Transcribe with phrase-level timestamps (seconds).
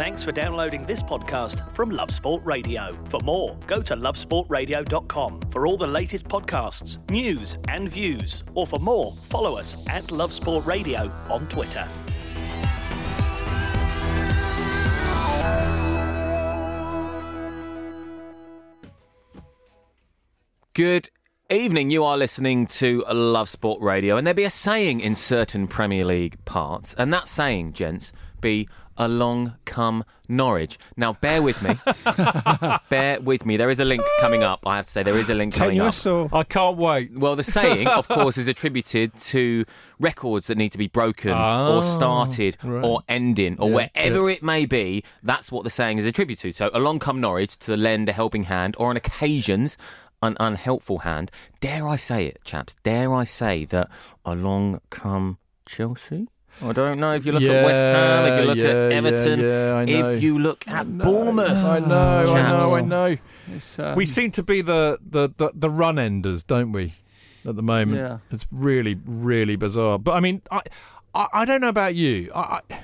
[0.00, 2.96] Thanks for downloading this podcast from Love Sport Radio.
[3.10, 8.42] For more, go to lovesportradio.com for all the latest podcasts, news, and views.
[8.54, 11.86] Or for more, follow us at Love Sport Radio on Twitter.
[20.72, 21.10] Good
[21.50, 21.90] evening.
[21.90, 26.06] You are listening to Love Sport Radio, and there be a saying in certain Premier
[26.06, 30.78] League parts, and that saying, gents, be along come Norwich.
[30.96, 31.74] Now, bear with me.
[32.90, 33.56] bear with me.
[33.56, 34.66] There is a link coming up.
[34.66, 35.94] I have to say, there is a link coming up.
[36.06, 37.16] Or I can't wait.
[37.16, 39.64] Well, the saying, of course, is attributed to
[39.98, 42.84] records that need to be broken Oh, or ah, started right.
[42.84, 45.02] or ending or Yeah, wherever it may be.
[45.22, 46.52] That's what the saying is attributed to.
[46.52, 49.76] So, along come Norwich to lend a helping hand or on occasions
[50.22, 51.30] an unhelpful hand.
[51.60, 52.74] Dare I say it, chaps?
[52.82, 53.88] Dare I say that
[54.24, 56.28] along come Chelsea?
[56.62, 59.40] I don't know if you look at West Ham, if you look Yeah, at Everton,
[59.40, 59.82] yeah, I
[60.14, 61.64] if you look at No, Bournemouth.
[61.64, 63.16] I know, I know, I know.
[63.54, 66.94] it's, um, We seem to be the, the, the, the run enders, don't we?
[67.46, 68.18] At the moment, Yeah.
[68.30, 69.98] it's really, really bizarre.
[69.98, 70.60] But I mean, I,
[71.14, 72.30] I, I don't know about you.
[72.34, 72.80] I, I,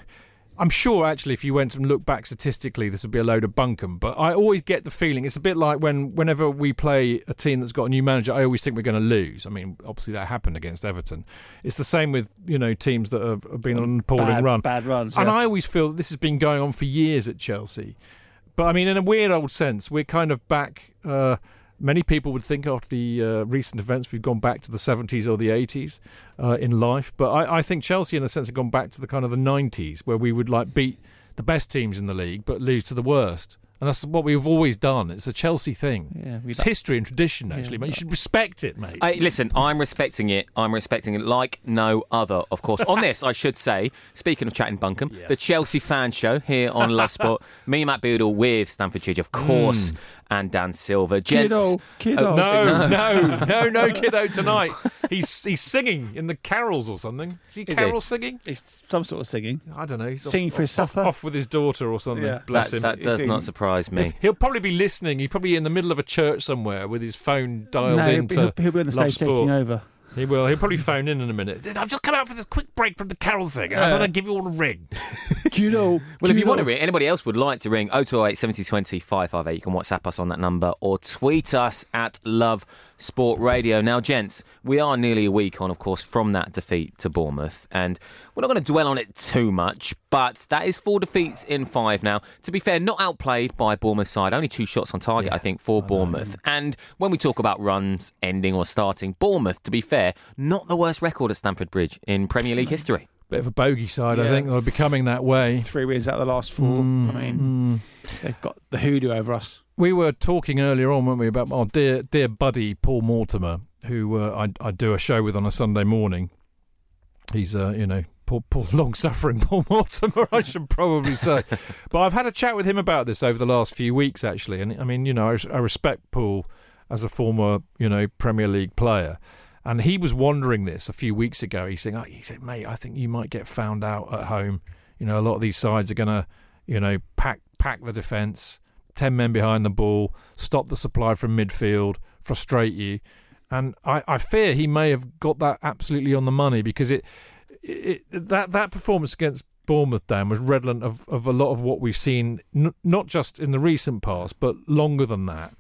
[0.59, 3.45] I'm sure actually, if you went and looked back statistically, this would be a load
[3.45, 4.01] of bunkum.
[4.01, 7.35] But I always get the feeling it's a bit like when, whenever we play a
[7.35, 9.47] team that's got a new manager, I always think we're going to lose.
[9.47, 11.25] I mean, obviously that happened against Everton.
[11.63, 14.45] It's the same with you know teams that have, have been on an appalling bad,
[14.45, 14.61] run.
[14.61, 15.17] bad runs.
[15.17, 15.29] And.
[15.29, 17.97] I always feel this has been going on for years at Chelsea.
[18.55, 20.95] But I mean, in a weird old sense, we're kind of back.
[21.05, 21.37] Uh,
[21.79, 25.27] many people would think after the uh, recent events, we've gone back to the 70s
[25.27, 25.99] or the 80s
[26.43, 27.13] uh, in life.
[27.17, 29.31] But I, I think Chelsea, in a sense, have gone back to the kind of
[29.31, 30.99] the 90s where we would like beat
[31.37, 33.59] the best teams in the league but lose to the worst.
[33.79, 35.11] And that's what we've always done.
[35.11, 36.23] It's a Chelsea thing.
[36.25, 37.77] Yeah, we it's don't- history and tradition, actually.
[37.77, 38.97] but you should respect it, mate.
[39.03, 40.47] Hey, listen, I'm respecting it.
[40.57, 42.81] I'm respecting it like no other, of course.
[42.89, 46.89] On this, I should say, speaking of chatting bunkum, the Chelsea fan show here on
[46.89, 47.43] Love Sport.
[47.67, 49.93] Me, Matt Beadle, with Stamford Chidge, of course,
[50.31, 51.21] and Dan Silver.
[51.21, 52.27] Gents, Kiddo, kiddo.
[52.33, 54.73] Oh, no, no, no, no, kiddo tonight.
[55.09, 57.39] He's he's singing in the carols or something.
[57.51, 57.75] Is he Is he?
[57.85, 58.41] carol singing?
[58.45, 59.61] It's some sort of singing.
[59.75, 60.09] I don't know.
[60.11, 61.09] He's Singing off, for his off, supper?
[61.09, 62.25] off with his daughter or something.
[62.25, 62.41] Yeah.
[62.47, 62.83] Bless that, him.
[62.83, 64.07] that does He's not surprise me.
[64.07, 65.19] If- he'll probably be listening.
[65.21, 68.19] He's probably in the middle of a church somewhere with his phone dialed no, he'll,
[68.21, 69.51] into he'll, he'll be on the stage taking Sport.
[69.51, 69.83] over.
[70.17, 70.47] He will.
[70.47, 71.65] He'll probably phone in in a minute.
[71.77, 73.75] I've just come out for this quick break from the carol thing.
[73.75, 74.89] I thought I'd give you all a ring.
[75.51, 76.01] Kiddo.
[76.21, 79.55] Well, if you want to ring, anybody else would like to ring 0208 7020 558,
[79.55, 82.65] you can WhatsApp us on that number or tweet us at Love
[82.97, 83.83] Sport Radio.
[83.83, 87.69] Now, gents, we are nearly a week on, of course, from that defeat to Bournemouth,
[87.71, 87.99] and
[88.37, 91.65] we're not going to dwell on it too much, but that is four defeats in
[91.65, 92.21] five now.
[92.43, 95.59] To be fair, not outplayed by Bournemouth side, only two shots on target, I think,
[95.59, 96.37] for Bournemouth.
[96.45, 100.77] And when we talk about runs ending or starting, Bournemouth, to be fair, not the
[100.77, 103.09] worst record at Stamford Bridge in Premier League history.
[103.31, 104.49] Bit of a bogey side, I think.
[104.49, 105.61] They're becoming that way.
[105.61, 106.83] Three wins out of the last four.
[106.83, 107.83] Mm, I mean,
[108.23, 109.63] they've got the hoodoo over us.
[109.77, 114.17] We were talking earlier on, weren't we, about our dear dear buddy Paul Mortimer, who
[114.17, 116.31] uh, I I do a show with on a Sunday morning.
[117.33, 121.45] He's uh, you know poor, poor long suffering Paul Mortimer, I should probably say.
[121.91, 124.61] but I've had a chat with him about this over the last few weeks, actually.
[124.61, 126.47] And I mean, you know, I, I respect Paul
[126.91, 129.19] as a former you know Premier League player.
[129.65, 131.67] And he was wondering this a few weeks ago.
[131.67, 134.61] He said, oh, he said, mate, I think you might get found out at home.
[134.97, 136.25] You know, a lot of these sides are going to,
[136.67, 138.61] you know, pack pack the defence,
[138.95, 143.01] ten men behind the ball, stop the supply from midfield, frustrate you.
[143.51, 147.05] and I, I fear he may have got that absolutely on the money because it,
[147.67, 151.81] it that that performance against Bournemouth Dan was redolent of, of a lot of what
[151.81, 155.55] we've seen, n- not just in the recent past, but longer than that.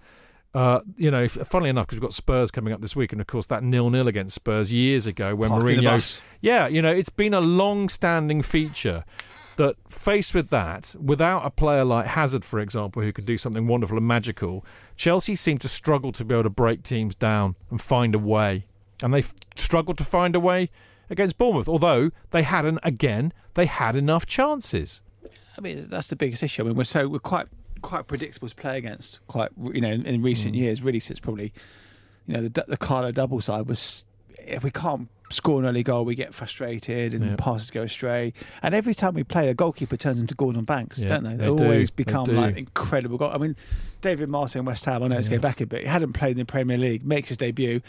[0.54, 3.26] Uh, you know, funnily enough, because we've got Spurs coming up this week, and of
[3.26, 6.20] course that nil-nil against Spurs years ago when Parking Mourinho.
[6.40, 9.04] Yeah, you know, it's been a long-standing feature
[9.56, 13.66] that faced with that, without a player like Hazard, for example, who could do something
[13.66, 14.64] wonderful and magical,
[14.96, 18.66] Chelsea seemed to struggle to be able to break teams down and find a way.
[19.02, 19.24] And they
[19.56, 20.70] struggled to find a way
[21.10, 25.00] against Bournemouth, although they hadn't, again, they had enough chances.
[25.56, 26.62] I mean, that's the biggest issue.
[26.62, 27.46] I mean, we're so we're quite
[27.82, 29.20] quite predictable to play against.
[29.26, 30.58] Quite you know, in, in recent Mm.
[30.58, 31.52] years, really since probably
[32.26, 34.04] you know the the Carlo double side was.
[34.38, 37.38] If we can't score an early goal, we get frustrated and Yep.
[37.38, 38.32] passes go astray.
[38.62, 41.30] And every time we play, the goalkeeper turns into Gordon Banks, Yeah, don't they?
[41.30, 42.32] They, they always they become do.
[42.32, 43.30] like incredible goal.
[43.32, 43.56] I mean,
[44.02, 45.02] David Martin, West Ham.
[45.02, 45.30] I know it's Yeah.
[45.32, 45.80] going back a bit.
[45.80, 47.04] He hadn't played in the Premier League.
[47.04, 47.80] Makes his debut.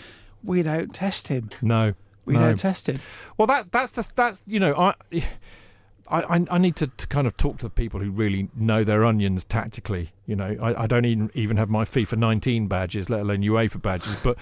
[0.43, 1.51] We don't test him.
[1.61, 1.93] No.
[2.27, 2.41] We no.
[2.41, 2.99] don't test it.
[3.37, 4.93] Well, that that's the that's you know I.
[6.09, 8.85] I, I I need to, to kind of talk to the people who really know
[8.85, 10.13] their onions tactically.
[10.27, 13.81] You know, I, I don't even even have my FIFA 19 badges, let alone UEFA
[13.81, 14.15] badges.
[14.21, 14.37] But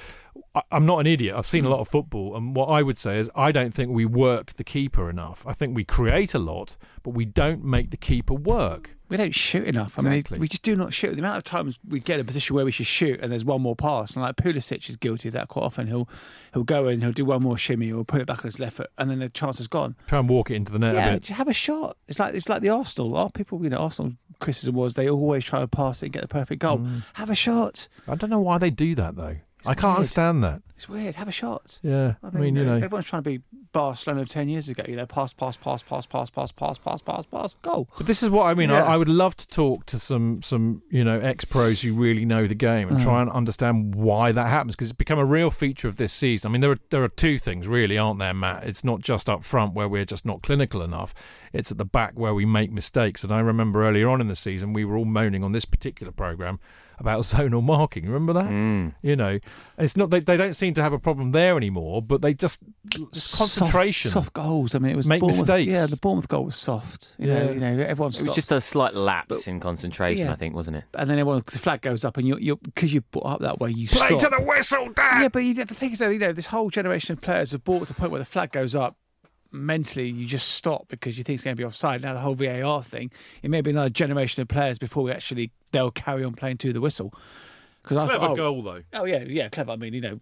[0.56, 1.36] I, I'm not an idiot.
[1.36, 1.74] I've seen a hmm.
[1.74, 4.64] lot of football, and what I would say is I don't think we work the
[4.64, 5.46] keeper enough.
[5.46, 8.90] I think we create a lot, but we don't make the keeper work.
[9.08, 10.00] We don't shoot enough.
[10.00, 11.12] I mean, we just do not shoot.
[11.12, 13.46] The amount of times we get in a position where we should shoot, and there's
[13.46, 15.86] one more pass, and like Pulisic is guilty of that quite often.
[15.86, 16.10] He'll
[16.54, 18.78] he'll go in, he'll do one more shimmy, or put it back on his left
[18.78, 19.96] foot, and then the chance is gone.
[20.08, 21.98] Try and walk it into the net a yeah, have a shot.
[22.08, 23.16] It's like it's like the Arsenal.
[23.16, 26.22] Our people, you know, Arsenal criticism was they always try to pass it and get
[26.22, 26.80] the perfect goal.
[26.80, 27.04] Mm.
[27.14, 27.88] Have a shot.
[28.08, 29.38] I don't know why they do that though.
[29.68, 30.62] I can't understand that.
[30.76, 31.16] It's weird.
[31.16, 31.80] Have a shot.
[31.84, 33.42] Yeah, I mean, you know, everyone's trying to be
[33.72, 34.84] Barcelona of ten years ago.
[34.86, 37.88] You know, pass, pass, pass, pass, pass, pass, pass, pass, pass, pass, goal.
[37.98, 38.70] But this is what I mean.
[38.70, 38.84] Yeah.
[38.84, 42.26] I, I would love to talk to some some you know ex pros who really
[42.26, 43.04] know the game and Mm.
[43.04, 46.50] try and understand why that happens because it's become a real feature of this season.
[46.50, 48.66] I mean, there are there are two things really, aren't there, Matt?
[48.66, 51.14] It's not just up front where we're just not clinical enough.
[51.54, 53.24] It's at the back where we make mistakes.
[53.24, 56.12] And I remember earlier on in the season we were all moaning on this particular
[56.12, 56.60] program
[57.00, 58.06] about zonal marking.
[58.06, 58.46] Remember that?
[58.50, 58.94] Mm.
[59.02, 59.40] You know,
[59.78, 62.64] it's not they, they don't seem to have a problem there anymore, but they just
[62.96, 64.12] it's concentration.
[64.12, 64.76] soft, soft goals.
[64.76, 65.72] I mean, it was Make Bournemouth, mistakes.
[65.72, 67.14] Yeah, the Bournemouth goal was soft.
[67.18, 67.44] You Yeah.
[67.46, 68.14] know, you know, everyone.
[68.14, 70.32] It was just a slight lapse But- in concentration, Yeah.
[70.34, 70.84] I think, wasn't it?
[70.94, 73.60] and then everyone the flag goes up, and you you because you brought up that
[73.60, 74.20] way, you Play stop.
[74.20, 75.22] to the whistle, Dad.
[75.22, 77.64] yeah, but you, the thing is, that, you know, this whole generation of players have
[77.64, 78.96] brought to the point where the flag goes up.
[79.52, 82.02] Mentally, you just stop because you think it's going to be offside.
[82.02, 83.10] Now the whole VAR thing,
[83.42, 86.74] it may be another generation of players before we actually they'll carry on playing to
[86.74, 87.14] the whistle.
[87.84, 88.82] Because I Clever thought, oh, goal though.
[88.94, 89.72] Oh yeah, yeah, clever.
[89.72, 90.20] I mean, you know,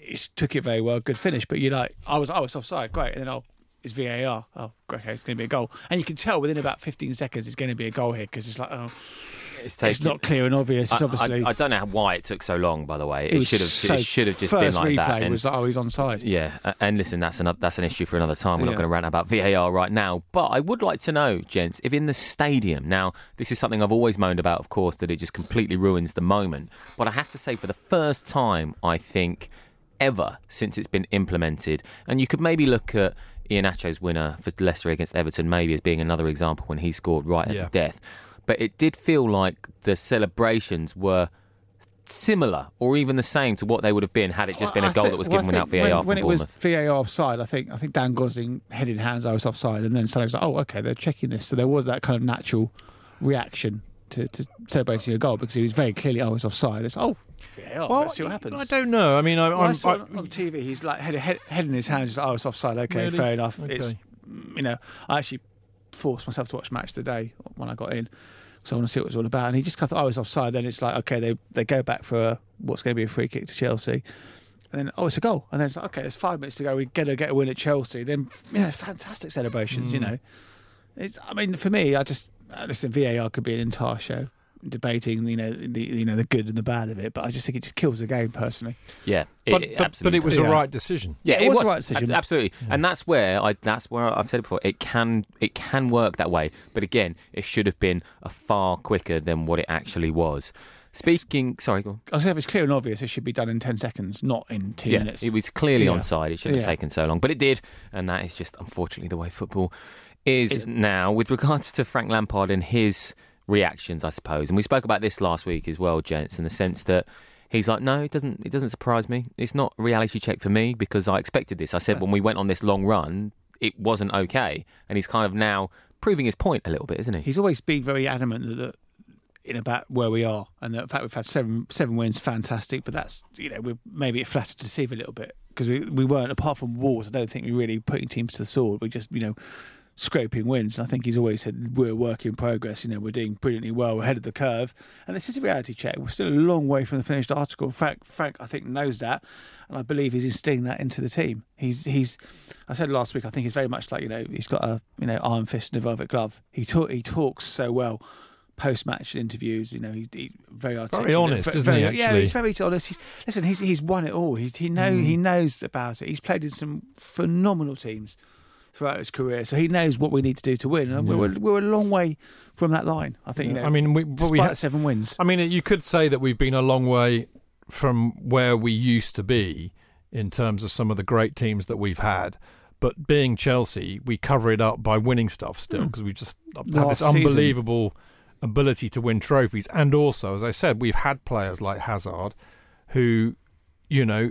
[0.00, 1.46] he took it very well, good finish.
[1.46, 3.44] But you're like, I was, I was offside, great, and then oh,
[3.82, 4.44] it's VAR.
[4.56, 6.80] Oh, great, okay, it's going to be a goal, and you can tell within about
[6.80, 8.92] 15 seconds it's going to be a goal here because it's like, oh,
[9.66, 10.90] It's, it's not clear and obvious.
[10.92, 11.44] I, obviously.
[11.44, 12.86] I, I don't know why it took so long.
[12.86, 15.22] By the way, it it, should have so- it should have just been like that.
[15.22, 16.20] And- was like, oh, he's onside.
[16.22, 18.60] Yeah, and listen, that's an, that's an issue for another time.
[18.60, 18.70] We're Yeah.
[18.72, 20.22] not going to rant about VAR right now.
[20.32, 23.82] But I would like to know, gents, if in the stadium, now, this is something
[23.82, 26.70] I've always moaned about, of course, that it just completely ruins the moment.
[26.96, 29.50] But I have to say, for the first time, I think,
[30.00, 33.14] ever since it's been implemented, and you could maybe look at
[33.50, 37.46] Iheanacho's winner for Leicester against Everton, maybe as being another example when he scored right
[37.48, 37.64] at Yeah.
[37.64, 38.00] the death.
[38.46, 41.28] But it did feel like the celebrations were
[42.08, 44.84] similar or even the same to what they would have been had it just been
[44.84, 46.44] a goal think- that was well, given without think VAR when, from when it was
[46.44, 49.26] VAR offside, I think I think Dan Gosling headed hands.
[49.26, 51.46] I was offside, and then suddenly it was like, oh, okay, they're checking this.
[51.46, 52.70] So there was that kind of natural
[53.20, 56.84] reaction to, to celebrating a goal because he was very clearly, oh, it's offside.
[56.84, 57.16] It's oh,
[57.56, 57.88] VAR.
[57.88, 58.54] Well, let's see what happens.
[58.54, 59.18] I don't know.
[59.18, 60.62] I mean, I, Well, I I'm, saw I, on TV.
[60.62, 62.10] He's like head, head, head in his hands.
[62.10, 62.78] He's like, oh, it's offside.
[62.78, 63.16] Okay, Really?
[63.16, 63.58] fair enough.
[63.60, 63.94] It's
[64.54, 64.76] you know,
[65.08, 65.40] I actually
[65.92, 68.08] forced myself to watch match today when I got in.
[68.66, 69.46] So I want to see what it's all about.
[69.46, 70.52] And he just kind of thought, oh, it's offside.
[70.52, 73.08] Then it's like, okay, they they go back for a, what's going to be a
[73.08, 74.02] free kick to Chelsea.
[74.72, 75.46] And then, oh, it's a goal.
[75.52, 76.74] And then it's like, okay, there's five minutes to go.
[76.74, 78.02] We get to get a win at Chelsea.
[78.02, 79.92] Then, you know, fantastic celebrations, Mm.
[79.92, 80.18] you know.
[80.96, 84.26] It's, I mean, for me, I just, uh, listen, VAR could be an entire show
[84.68, 87.12] debating, you know, the, you know, the good and the bad of it.
[87.14, 88.76] But I just think it just kills the game, personally.
[89.04, 90.38] Yeah, it, but, it but, but it was does.
[90.42, 90.52] the Yeah.
[90.54, 91.16] right decision.
[91.22, 92.10] Yeah, it was the right decision.
[92.10, 93.54] Ab- Absolutely, and that's where I.
[93.60, 94.60] That's where I've said it before.
[94.62, 98.76] It can it can work that way, but again, it should have been a far
[98.76, 100.52] quicker than what it actually was.
[100.92, 102.00] Speaking, sorry, go on.
[102.10, 104.46] I say if it's clear and obvious, it should be done in 10 seconds, not
[104.48, 105.22] in two Yeah, minutes.
[105.22, 105.90] it was clearly Yeah.
[105.90, 106.30] onside.
[106.30, 107.60] It shouldn't have taken so long, but it did,
[107.92, 109.70] and that is just unfortunately the way football
[110.24, 111.12] is Is- now.
[111.12, 113.12] With regards to Frank Lampard and his
[113.46, 116.50] reactions, I suppose, and we spoke about this last week as well, gents, in the
[116.50, 117.08] sense that.
[117.48, 118.44] He's like, no, it doesn't.
[118.44, 119.26] It doesn't surprise me.
[119.38, 121.74] It's not a reality check for me because I expected this.
[121.74, 125.24] I said when we went on this long run, it wasn't okay, and he's kind
[125.24, 127.22] of now proving his point a little bit, isn't he?
[127.22, 128.74] He's always been very adamant that, that
[129.44, 132.84] in about where we are, and the fact we've had seven seven wins, fantastic.
[132.84, 135.80] But that's you know we're maybe it flattered to deceive a little bit because we
[135.80, 137.06] we weren't apart from wars.
[137.06, 138.80] I don't think we really putting teams to the sword.
[138.82, 139.36] We just you know
[139.96, 140.78] scraping wins.
[140.78, 142.84] And I think he's always said we're a work in progress.
[142.84, 144.74] You know, we're doing brilliantly well, we're ahead of the curve.
[145.06, 145.96] And this is a reality check.
[145.96, 147.66] We're still a long way from the finished article.
[147.68, 149.24] In fact, Frank, I think, knows that.
[149.68, 151.42] And I believe he's instilling that into the team.
[151.56, 152.18] He's, he's.
[152.68, 153.24] I said last week.
[153.24, 154.24] I think he's very much like you know.
[154.30, 156.40] He's got a you know iron fist and a velvet glove.
[156.52, 158.00] He talk, he talks so well.
[158.56, 161.08] Post-match interviews, you know, he's he very articulate.
[161.08, 161.98] Very honest, isn't very, he?
[161.98, 162.86] Yeah, he's very honest.
[162.86, 164.36] He's, listen, he's he's won it all.
[164.36, 165.04] He's, he know Mm.
[165.04, 166.08] he knows about it.
[166.08, 168.16] He's played in some phenomenal teams
[168.76, 170.92] throughout his career, so he knows what we need to do to win.
[170.92, 171.14] And Yeah.
[171.14, 172.16] we're we're a long way
[172.54, 173.16] from that line.
[173.26, 173.48] I think.
[173.48, 175.16] You know, I mean, we, despite we ha- seven wins.
[175.18, 177.26] I mean, you could say that we've been a long way
[177.68, 179.72] from where we used to be
[180.12, 182.36] in terms of some of the great teams that we've had.
[182.78, 185.86] But being Chelsea, we cover it up by winning stuff still Hmm.
[185.86, 187.16] because we just have Last this season.
[187.16, 187.96] unbelievable
[188.42, 189.66] ability to win trophies.
[189.68, 192.34] And also, as I said, we've had players like Hazard
[192.88, 193.34] who,
[193.88, 194.30] you know,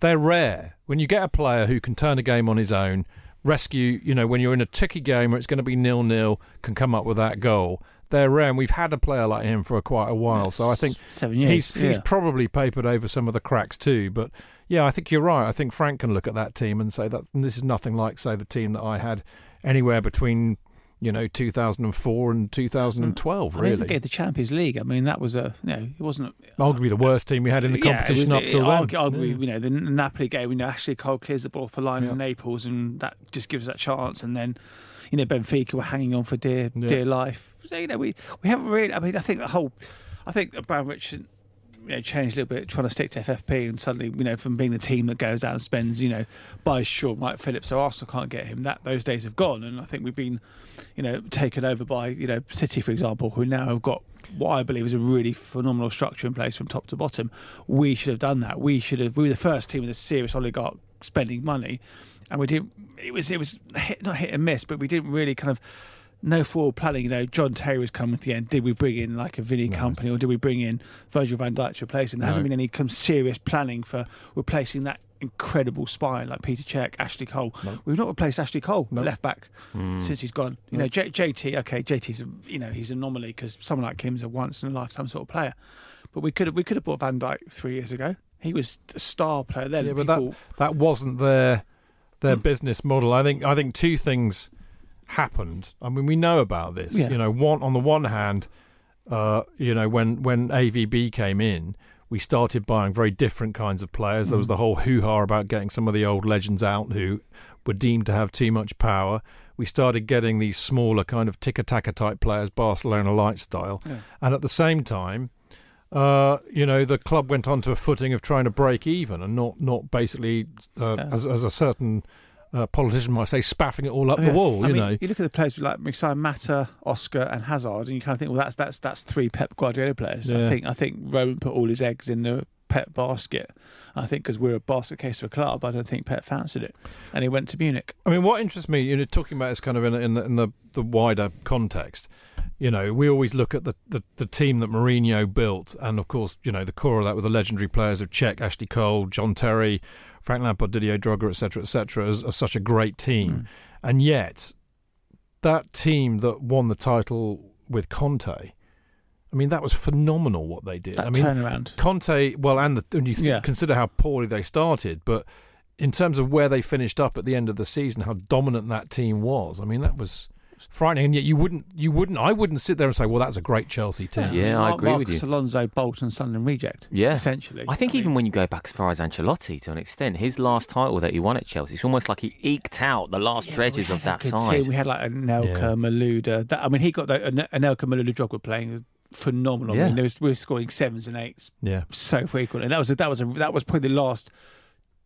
[0.00, 0.76] they're rare.
[0.86, 3.06] When you get a player who can turn a game on his own,
[3.44, 6.02] rescue, you know, when you're in a tricky game where it's going to be nil
[6.02, 7.82] nil, can come up with that goal.
[8.10, 10.50] They're rare, and we've had a player like him for quite a while.
[10.50, 11.50] So I think seven years.
[11.50, 14.10] he's he's probably papered over some of the cracks too.
[14.10, 14.30] But
[14.68, 15.46] yeah, I think you're right.
[15.48, 18.18] I think Frank can look at that team and say that this is nothing like,
[18.18, 19.22] say, the team that I had
[19.62, 20.58] anywhere between
[21.04, 22.52] you know 2004 and mm.
[22.52, 23.54] 2012.
[23.56, 24.78] really I mean, forget the Champions League.
[24.78, 27.64] I mean, that was a you know, it wasn't arguably the worst team we had
[27.64, 28.86] in the Yeah, competition was- up till then.
[28.86, 29.36] argu- Arguably, Yeah.
[29.36, 32.12] you know, the Napoli game, you know, Ashley Cole clears the ball for line Yeah.
[32.12, 34.22] in Naples, and that just gives us that chance.
[34.22, 34.56] And then,
[35.10, 36.88] you know, Benfica were hanging on for dear, Yeah.
[36.88, 37.54] dear life.
[37.66, 38.92] So, you know, we we haven't really.
[38.94, 39.72] I mean, I think the whole,
[40.26, 41.14] I think Abramovich,
[41.86, 44.36] you know, changed a little bit, trying to stick to FFP, and suddenly, you know,
[44.36, 46.24] from being the team that goes out and spends, you know,
[46.64, 48.62] buys Shaw, Mike Phillips, so Arsenal can't get him.
[48.62, 50.40] That those days have gone, and I think we've been,
[50.96, 54.02] you know, taken over by, you know, City, for example, who now have got
[54.36, 57.30] what I believe is a really phenomenal structure in place from top to bottom.
[57.66, 58.60] We should have done that.
[58.60, 59.16] We should have.
[59.16, 61.80] We were the first team with a serious oligarch spending money,
[62.30, 62.70] and we did.
[62.96, 65.60] It was it was hit, not hit and miss, but we didn't really kind of
[66.24, 67.04] no forward planning.
[67.04, 68.48] You know, John Terry was coming at the end.
[68.48, 71.54] Did we bring in like a Vinny Kompany, or did we bring in Virgil van
[71.54, 72.20] Dijk to replace him?
[72.20, 77.26] There hasn't been any serious planning for replacing that incredible spine like Peter Cech, Ashley
[77.26, 77.54] Cole.
[77.84, 79.02] We've not replaced Ashley Cole, No.
[79.02, 80.00] left back, hmm.
[80.00, 80.58] since he's gone.
[80.70, 81.56] You know, J- JT.
[81.58, 84.62] Okay, JT's a, you know he's an anomaly because someone like him is a once
[84.62, 85.54] in a lifetime sort of player.
[86.12, 88.16] But we could have we could have bought Van Dijk three years ago.
[88.38, 89.86] He was a star player then.
[89.86, 91.64] Yeah, but People- that that wasn't their
[92.20, 92.42] their hmm.
[92.42, 93.12] business model.
[93.12, 94.50] I think I think two things
[95.06, 95.70] happened.
[95.82, 96.94] I mean, we know about this.
[96.96, 97.08] Yeah.
[97.10, 98.48] You know, one on the one hand,
[99.10, 101.76] uh, you know, when when AVB came in,
[102.10, 104.28] we started buying very different kinds of players.
[104.30, 104.48] There was Mm.
[104.48, 107.20] the whole hoo ha about getting some of the old legends out who
[107.66, 109.20] were deemed to have too much power.
[109.56, 113.98] We started getting these smaller kind of ticker tacker type players, Barcelona light style, Yeah.
[114.20, 115.30] and at the same time,
[115.92, 119.22] uh, you know, the club went on to a footing of trying to break even
[119.22, 120.46] and not not basically
[120.80, 121.08] uh, Yeah.
[121.12, 122.02] as as a certain
[122.54, 124.34] uh, politician might say, spaffing it all up Oh, the yeah.
[124.34, 124.64] wall.
[124.64, 127.88] I you mean, know, you look at the players like Mixon, Mata, Oscar, and Hazard,
[127.88, 130.30] and you kind of think, well, that's that's that's three Pep Guardiola players.
[130.30, 133.50] I think I think Roman put all his eggs in the Pep basket.
[133.96, 136.62] I think because we're a basket case of a club, I don't think Pep fancied
[136.64, 136.74] it,
[137.12, 137.94] and he went to Munich.
[138.06, 140.24] I mean, what interests me, you know, talking about this kind of in, in the
[140.24, 142.08] in the, the wider context.
[142.64, 146.08] You know, we always look at the, the, the team that Mourinho built, and of
[146.08, 149.04] course, you know, the core of that with the legendary players of Cech, Ashley Cole,
[149.04, 149.82] John Terry,
[150.22, 153.30] Frank Lampard, Didier Drogba, etc., etc., as, as such a great team.
[153.30, 153.40] Hmm.
[153.86, 154.54] And yet,
[155.42, 160.78] that team that won the title with Conte, I mean, that was phenomenal what they
[160.78, 160.96] did.
[160.96, 161.76] That I mean, turnaround.
[161.76, 163.40] Conte, well, and the, when you Yeah.
[163.40, 165.26] consider how poorly they started, but
[165.78, 168.70] in terms of where they finished up at the end of the season, how dominant
[168.70, 170.30] that team was, I mean, that was
[170.70, 171.06] frightening.
[171.06, 173.40] And yet, you wouldn't, you wouldn't, I wouldn't sit there and say, "Well, that's a
[173.40, 175.28] great Chelsea team." Yeah, I Mar- agree with Marcos you.
[175.28, 176.88] Alonso, Bolton, Sunderland reject.
[176.90, 177.14] Yeah.
[177.14, 177.64] essentially.
[177.68, 180.16] I think mean, even when you go back as far as Ancelotti to an extent,
[180.18, 183.18] his last title that he won at Chelsea, it's almost like he eked out the
[183.18, 184.62] last Yeah, dredges of that good side.
[184.62, 184.68] team.
[184.68, 185.74] We had like Anelka, Yeah.
[185.74, 186.48] Malouda.
[186.48, 189.74] That, I mean, he got the An- Anelka, Malouda Drogba playing was phenomenal.
[189.74, 189.86] I Yeah.
[189.86, 191.84] mean, there was, we were scoring sevens and eights Yeah.
[191.92, 194.30] so frequently, and that was a, that was a, that was probably the last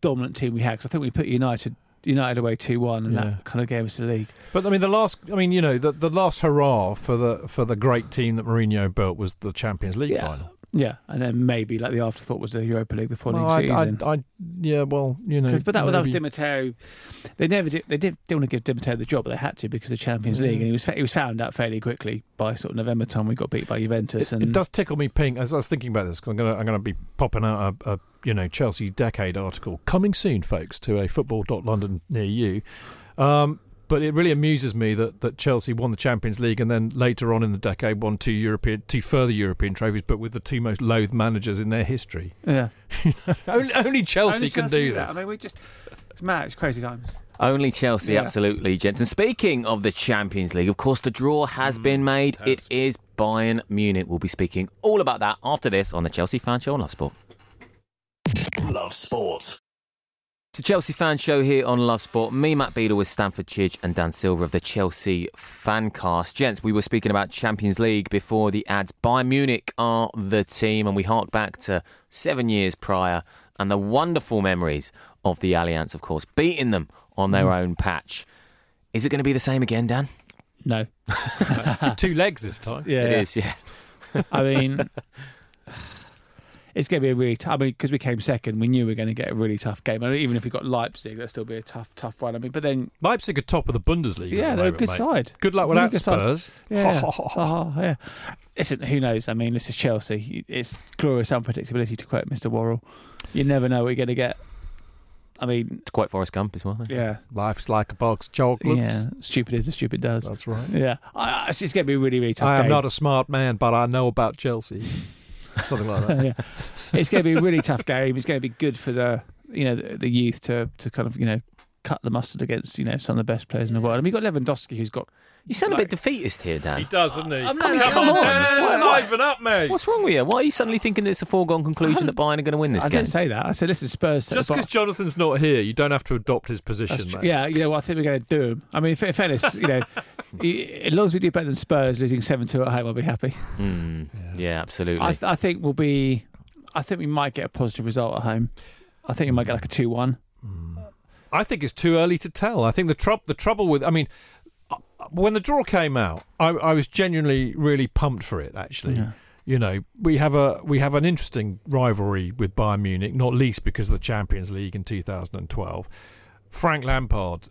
[0.01, 0.71] dominant team we had.
[0.79, 3.23] Because I think we put United United away two one, and Yeah.
[3.23, 4.27] that kind of gave us the league.
[4.53, 7.47] But I mean, the last, I mean, you know, the the last hurrah for the
[7.47, 10.27] for the great team that Mourinho built was the Champions League Yeah.
[10.27, 10.51] final.
[10.71, 13.61] Yeah, and then maybe like the afterthought was the Europa League the following Well, I,
[13.63, 13.97] season.
[14.03, 14.23] I, I,
[14.61, 16.75] yeah, well, you know, but that, that was maybe-
[17.37, 17.85] They never did.
[17.87, 19.97] They did, didn't want to give Di the job, but they had to because of
[19.97, 20.39] the Champions.
[20.39, 20.61] League, mm.
[20.61, 23.25] and he was he was found out fairly quickly by sort of November time.
[23.27, 25.67] We got beat by Juventus, It, and it does tickle me pink as I was
[25.67, 28.47] thinking about this because I'm gonna I'm gonna be popping out a, a you know
[28.47, 32.61] Chelsea decade article coming soon, folks, to a football.london near you.
[33.17, 36.89] Um, But it really amuses me that, that Chelsea won the Champions League and then
[36.93, 40.39] later on in the decade won two European, two further European trophies, but with the
[40.39, 42.33] two most loathed managers in their history.
[42.45, 42.69] Yeah,
[43.47, 45.07] only, only Chelsea Only can do that.
[45.07, 45.17] this.
[45.17, 45.57] I mean, we just
[46.11, 46.45] it's mad.
[46.45, 47.07] It's crazy times.
[47.39, 48.21] Only Chelsea, Yeah.
[48.21, 48.99] absolutely, gents.
[48.99, 52.37] And speaking of the Champions League, of course, the draw has been made.
[52.45, 54.05] It is Bayern Munich.
[54.07, 56.91] We'll be speaking all about that after this on the Chelsea Fan Show on Love
[56.91, 57.13] Sport.
[58.63, 59.59] Love Sport.
[60.51, 62.33] It's a Chelsea fan show here on Love Sport.
[62.33, 66.33] Me, Matt Beadle, with Stamford Chidge and Dan Silver of the Chelsea Fancast.
[66.33, 68.91] Gents, we were speaking about Champions League before the ads.
[68.91, 73.23] Bayern Munich are the team, and we hark back to seven years prior
[73.59, 74.91] and the wonderful memories
[75.23, 78.25] of the Allianz, of course, beating them on their own patch.
[78.93, 80.07] Is it going to be the same again, Dan?
[80.65, 80.87] No,
[81.97, 82.83] two legs this time.
[82.87, 83.53] yeah, It is, yeah.
[84.31, 84.89] I mean,
[86.79, 87.55] it's going to be a really tough.
[87.55, 89.57] I mean, because we came second, we knew we were going to get a really
[89.57, 90.01] tough game.
[90.01, 92.35] I mean, even if we got Leipzig, that'd still be a tough, tough one.
[92.35, 94.31] I mean, but then, Leipzig are top of the Bundesliga.
[94.31, 94.97] yeah, at the they're a good mate.
[94.97, 95.31] side.
[95.41, 96.19] Good luck with Really that, good side.
[96.21, 96.51] Spurs.
[96.69, 97.95] Yeah, oh, yeah.
[98.57, 99.27] Listen, who knows?
[99.27, 100.45] I mean, this is Chelsea.
[100.47, 102.47] It's glorious unpredictability, to quote Mr.
[102.49, 102.81] Worrell.
[103.33, 104.37] You never know what you're going to get.
[105.41, 106.79] I mean, It's quite Forrest Gump as well.
[106.89, 108.81] yeah, Life's like a box of chocolates.
[108.81, 109.05] yeah.
[109.19, 110.25] Stupid is as stupid does.
[110.25, 110.67] That's right.
[110.69, 112.47] Yeah, I, I, it's going to be a really, really tough.
[112.47, 112.69] I am game.
[112.69, 114.87] not a smart man, but I know about Chelsea.
[115.65, 116.25] Something like that.
[116.25, 116.33] yeah.
[116.93, 118.15] It's going to be a really tough game.
[118.15, 121.07] It's going to be good for the you know the, the youth to to kind
[121.07, 121.41] of you know
[121.83, 123.97] cut the mustard against you know some of the best players in the world.
[123.97, 125.09] I mean, you've got Lewandowski, who's got
[125.45, 126.77] You sound a bit defeatist here, Dan.
[126.79, 127.37] He does, doesn't he?
[127.39, 128.23] I'm come not- come on, on.
[128.23, 129.69] Dan, What- liven up, mate.
[129.71, 130.23] What's wrong with you?
[130.23, 132.73] Why are you suddenly thinking it's a foregone conclusion that Bayern are going to win
[132.73, 132.97] this I game?
[132.97, 133.45] I didn't say that.
[133.47, 134.29] I said listen, Spurs.
[134.29, 137.23] Just because Jonathan's not here, you don't have to adopt his position, mate.
[137.23, 137.77] yeah, you know what?
[137.77, 138.61] I think we're going to do him.
[138.73, 139.81] I mean, in fairness, you know,
[140.43, 142.93] i- as long as we do better than Spurs losing seven two at home, I'll
[142.93, 143.29] be happy.
[143.57, 144.03] Hmm.
[144.37, 144.61] yeah.
[144.61, 145.03] absolutely.
[145.05, 146.25] I, th- I think we'll be.
[146.75, 148.49] I think we might get a positive result at home.
[149.07, 150.17] I think we might get like a two one.
[151.31, 152.63] I think it's too early to tell.
[152.63, 154.07] I think the trou- the trouble with, I mean,
[155.11, 158.53] when the draw came out, I, I was genuinely really pumped for it.
[158.55, 159.11] Actually, Yeah.
[159.45, 163.63] you know, we have a we have an interesting rivalry with Bayern Munich, not least
[163.63, 165.87] because of the Champions League in 2012.
[166.51, 167.47] Frank Lampard,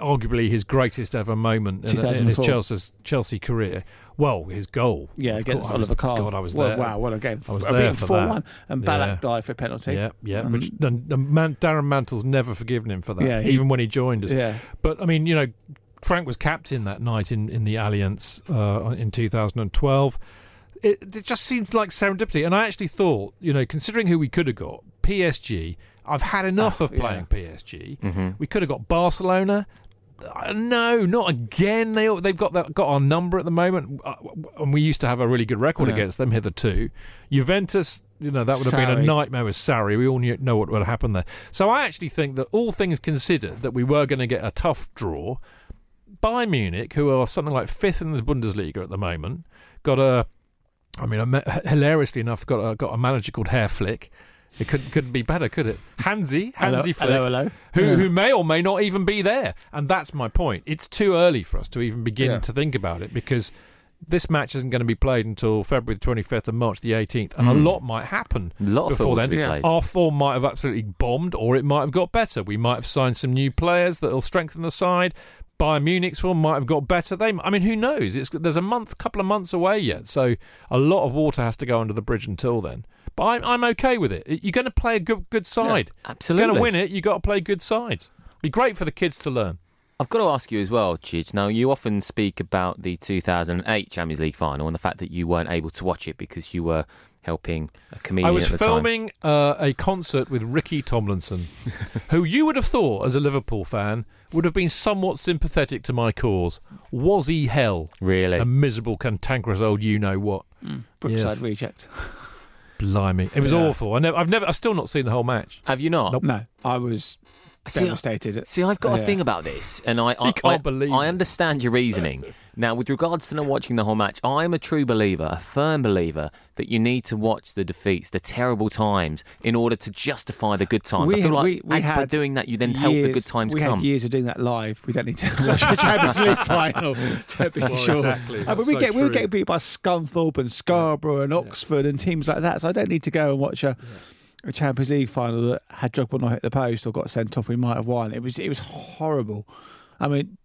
[0.00, 2.44] arguably his greatest ever moment in, in his 2004.
[2.44, 3.84] Chelsea's Chelsea career.
[4.18, 5.74] Well, his goal, Yeah, against course.
[5.74, 6.18] I was- Oliver Kahn.
[6.18, 6.76] God, I was Well, there.
[6.78, 7.40] Wow, what a game!
[7.48, 9.18] I was Uh, there for 4-1, and Ballack Yeah.
[9.20, 9.94] died for a penalty.
[9.94, 10.40] Yeah, yeah.
[10.40, 13.68] Um, which and, and Man, Darren Mantle's never forgiven him for that, Yeah, he- even
[13.68, 14.30] when he joined us.
[14.30, 15.46] Yeah, But I mean, you know,
[16.02, 20.18] Frank was captain that night in in the Allianz uh, in 2012.
[20.82, 24.28] It, it just seemed like serendipity, and I actually thought, you know, considering who we
[24.28, 25.76] could have got, PSG.
[26.04, 27.98] I've had enough Ah, of playing PSG.
[28.00, 28.30] Mm-hmm.
[28.38, 29.68] We could have got Barcelona.
[30.34, 31.92] Uh, no, not again.
[31.92, 34.14] They they've got that got our number at the moment, uh,
[34.58, 35.94] and we used to have a really good record Yeah.
[35.94, 36.90] against them hitherto.
[37.30, 39.96] Juventus, you know, that would have been a nightmare with Sarri.
[39.96, 41.24] We all knew, know what would happen there.
[41.50, 44.50] So I actually think that all things considered, that we were going to get a
[44.50, 45.38] tough draw.
[46.22, 49.44] Bayern Munich, who are something like fifth in the Bundesliga at the moment,
[49.82, 50.26] got a,
[50.98, 54.10] I mean, a, hilariously enough, got a, got a manager called Herr Flick.
[54.58, 55.80] It couldn't couldn't be better, could it?
[56.00, 57.50] Hansi, hello, Hansi Flick hello, hello.
[57.74, 57.94] who Yeah.
[57.96, 59.54] who may or may not even be there.
[59.72, 60.62] And that's my point.
[60.66, 62.38] It's too early for us to even begin Yeah.
[62.40, 63.50] to think about it because
[64.06, 67.32] this match isn't going to be played until February the 25th and March the 18th,
[67.38, 67.64] and a Mm.
[67.64, 68.52] lot might happen.
[68.60, 69.30] A lot before then.
[69.30, 69.42] be.
[69.42, 72.42] Our form might have absolutely bombed, or it might have got better.
[72.42, 75.14] We might have signed some new players that will strengthen the side.
[75.62, 77.14] Bayern Munich's form might have got better.
[77.14, 78.16] They, I mean, who knows?
[78.16, 80.34] It's there's a month, couple of months away yet, so
[80.68, 82.84] a lot of water has to go under the bridge until then.
[83.14, 84.26] But I'm I'm okay with it.
[84.26, 85.92] You're going to play a good good side.
[86.04, 86.46] You're Absolutely.
[86.46, 86.90] going to win it.
[86.90, 88.10] You got to play good sides.
[88.42, 89.58] Be great for the kids to learn.
[90.00, 91.32] I've got to ask you as well, Chidge.
[91.32, 95.28] Now, you often speak about the 2008 Champions League final and the fact that you
[95.28, 96.86] weren't able to watch it because you were
[97.20, 98.66] helping a comedian I was at the time.
[98.66, 101.46] filming uh, a concert with Ricky Tomlinson,
[102.10, 105.92] who you would have thought, as a Liverpool fan, would have been somewhat sympathetic to
[105.92, 106.60] my cause.
[106.90, 107.88] Was he hell?
[108.00, 108.38] Really?
[108.38, 110.44] A miserable, cantankerous old you know what.
[110.64, 110.78] Hmm.
[111.00, 111.40] Brookside Yes.
[111.40, 111.88] reject.
[112.78, 113.58] Blimey, it was Yeah.
[113.68, 113.94] awful.
[113.94, 115.62] I never, I've never, I've still not seen the whole match.
[115.66, 116.12] Have you not?
[116.12, 116.22] Nope.
[116.24, 117.16] No, I was
[117.68, 118.44] See, devastated.
[118.46, 119.06] See, I've got a Yeah.
[119.06, 121.08] thing about this, and I I, You can't I, believe I it.
[121.08, 122.24] understand your reasoning.
[122.54, 125.80] Now, with regards to not watching the whole match, I'm a true believer, a firm
[125.80, 130.56] believer, that you need to watch the defeats, the terrible times, in order to justify
[130.56, 131.14] the good times.
[131.14, 133.24] I We- feel like we- we by had doing that, you then help the good
[133.24, 133.78] times we come.
[133.78, 134.82] had years of doing that live.
[134.86, 137.94] We don't need to watch the Champions League final to be Well, sure.
[137.94, 138.40] exactly.
[138.46, 139.14] Uh, but we so get we were true.
[139.14, 142.60] getting beat by Scunthorpe and Scarborough and Oxford and teams like that.
[142.60, 143.78] So I don't need to go and watch a,
[144.44, 147.48] a Champions League final that had Drogba not hit the post or got sent off.
[147.48, 148.12] We might have won.
[148.12, 149.46] It was it was horrible.
[150.00, 150.36] I mean,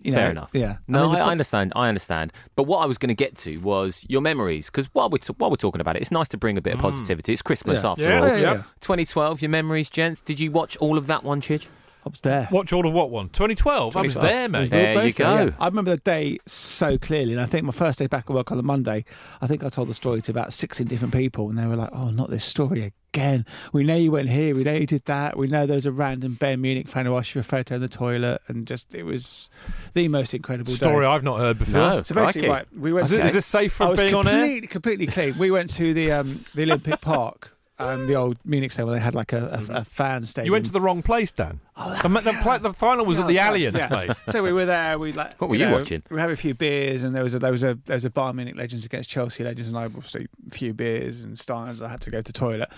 [0.00, 0.50] you know, Fair enough.
[0.52, 0.76] Yeah.
[0.88, 1.72] No, mean, I, the- I understand.
[1.76, 2.32] I understand.
[2.56, 5.34] But what I was going to get to was your memories, because while we're t-
[5.38, 6.82] while we're talking about it, it's nice to bring a bit of mm.
[6.82, 7.32] positivity.
[7.32, 7.90] It's Christmas Yeah.
[7.90, 8.20] after Yeah.
[8.20, 8.28] all.
[8.28, 8.62] Yeah, yeah, yeah.
[8.80, 10.20] 2012, your memories, gents.
[10.20, 11.66] Did you watch all of that one, Chidge?
[12.06, 12.48] I was there.
[12.50, 13.30] Watch all of what one?
[13.30, 13.96] 2012.
[13.96, 14.68] I was there, mate.
[14.68, 15.44] There you both there, go.
[15.44, 15.50] yeah.
[15.58, 18.50] I remember the day so clearly, and I think my first day back at work
[18.50, 19.06] on the Monday,
[19.40, 21.88] I think I told the story to about 16 different people, and they were like,
[21.92, 23.46] "Oh, not this story again.
[23.72, 24.54] We know you went here.
[24.54, 25.38] We know you did that.
[25.38, 27.76] We know there was a random Bayern Munich fan who asked you for a photo
[27.76, 29.48] in the toilet, and just it was
[29.94, 31.80] the most incredible Story day." I've not heard before.
[31.80, 32.02] No.
[32.02, 32.48] So basically, Crikey.
[32.48, 33.06] right, we went.
[33.06, 34.34] Is, to, is this safe I for was being on air?
[34.34, 35.38] completely, completely clean.
[35.38, 37.53] We went to the um, the Olympic Park.
[37.76, 40.46] Um, the old Munich stadium where they had like a, a, a fan stadium.
[40.46, 41.58] You went to the wrong place, Dan.
[41.76, 43.88] Oh, the, the, pla- the final was at the Allianz, Yeah.
[43.88, 44.16] mate.
[44.30, 44.96] so we were there.
[44.96, 45.40] We like.
[45.40, 46.04] What were you know, watching?
[46.08, 48.10] We had a few beers, and there was a there was a there was a
[48.10, 51.82] Bayern Munich legends against Chelsea legends, and I obviously a few beers and Steins.
[51.82, 52.68] I had to go to the toilet,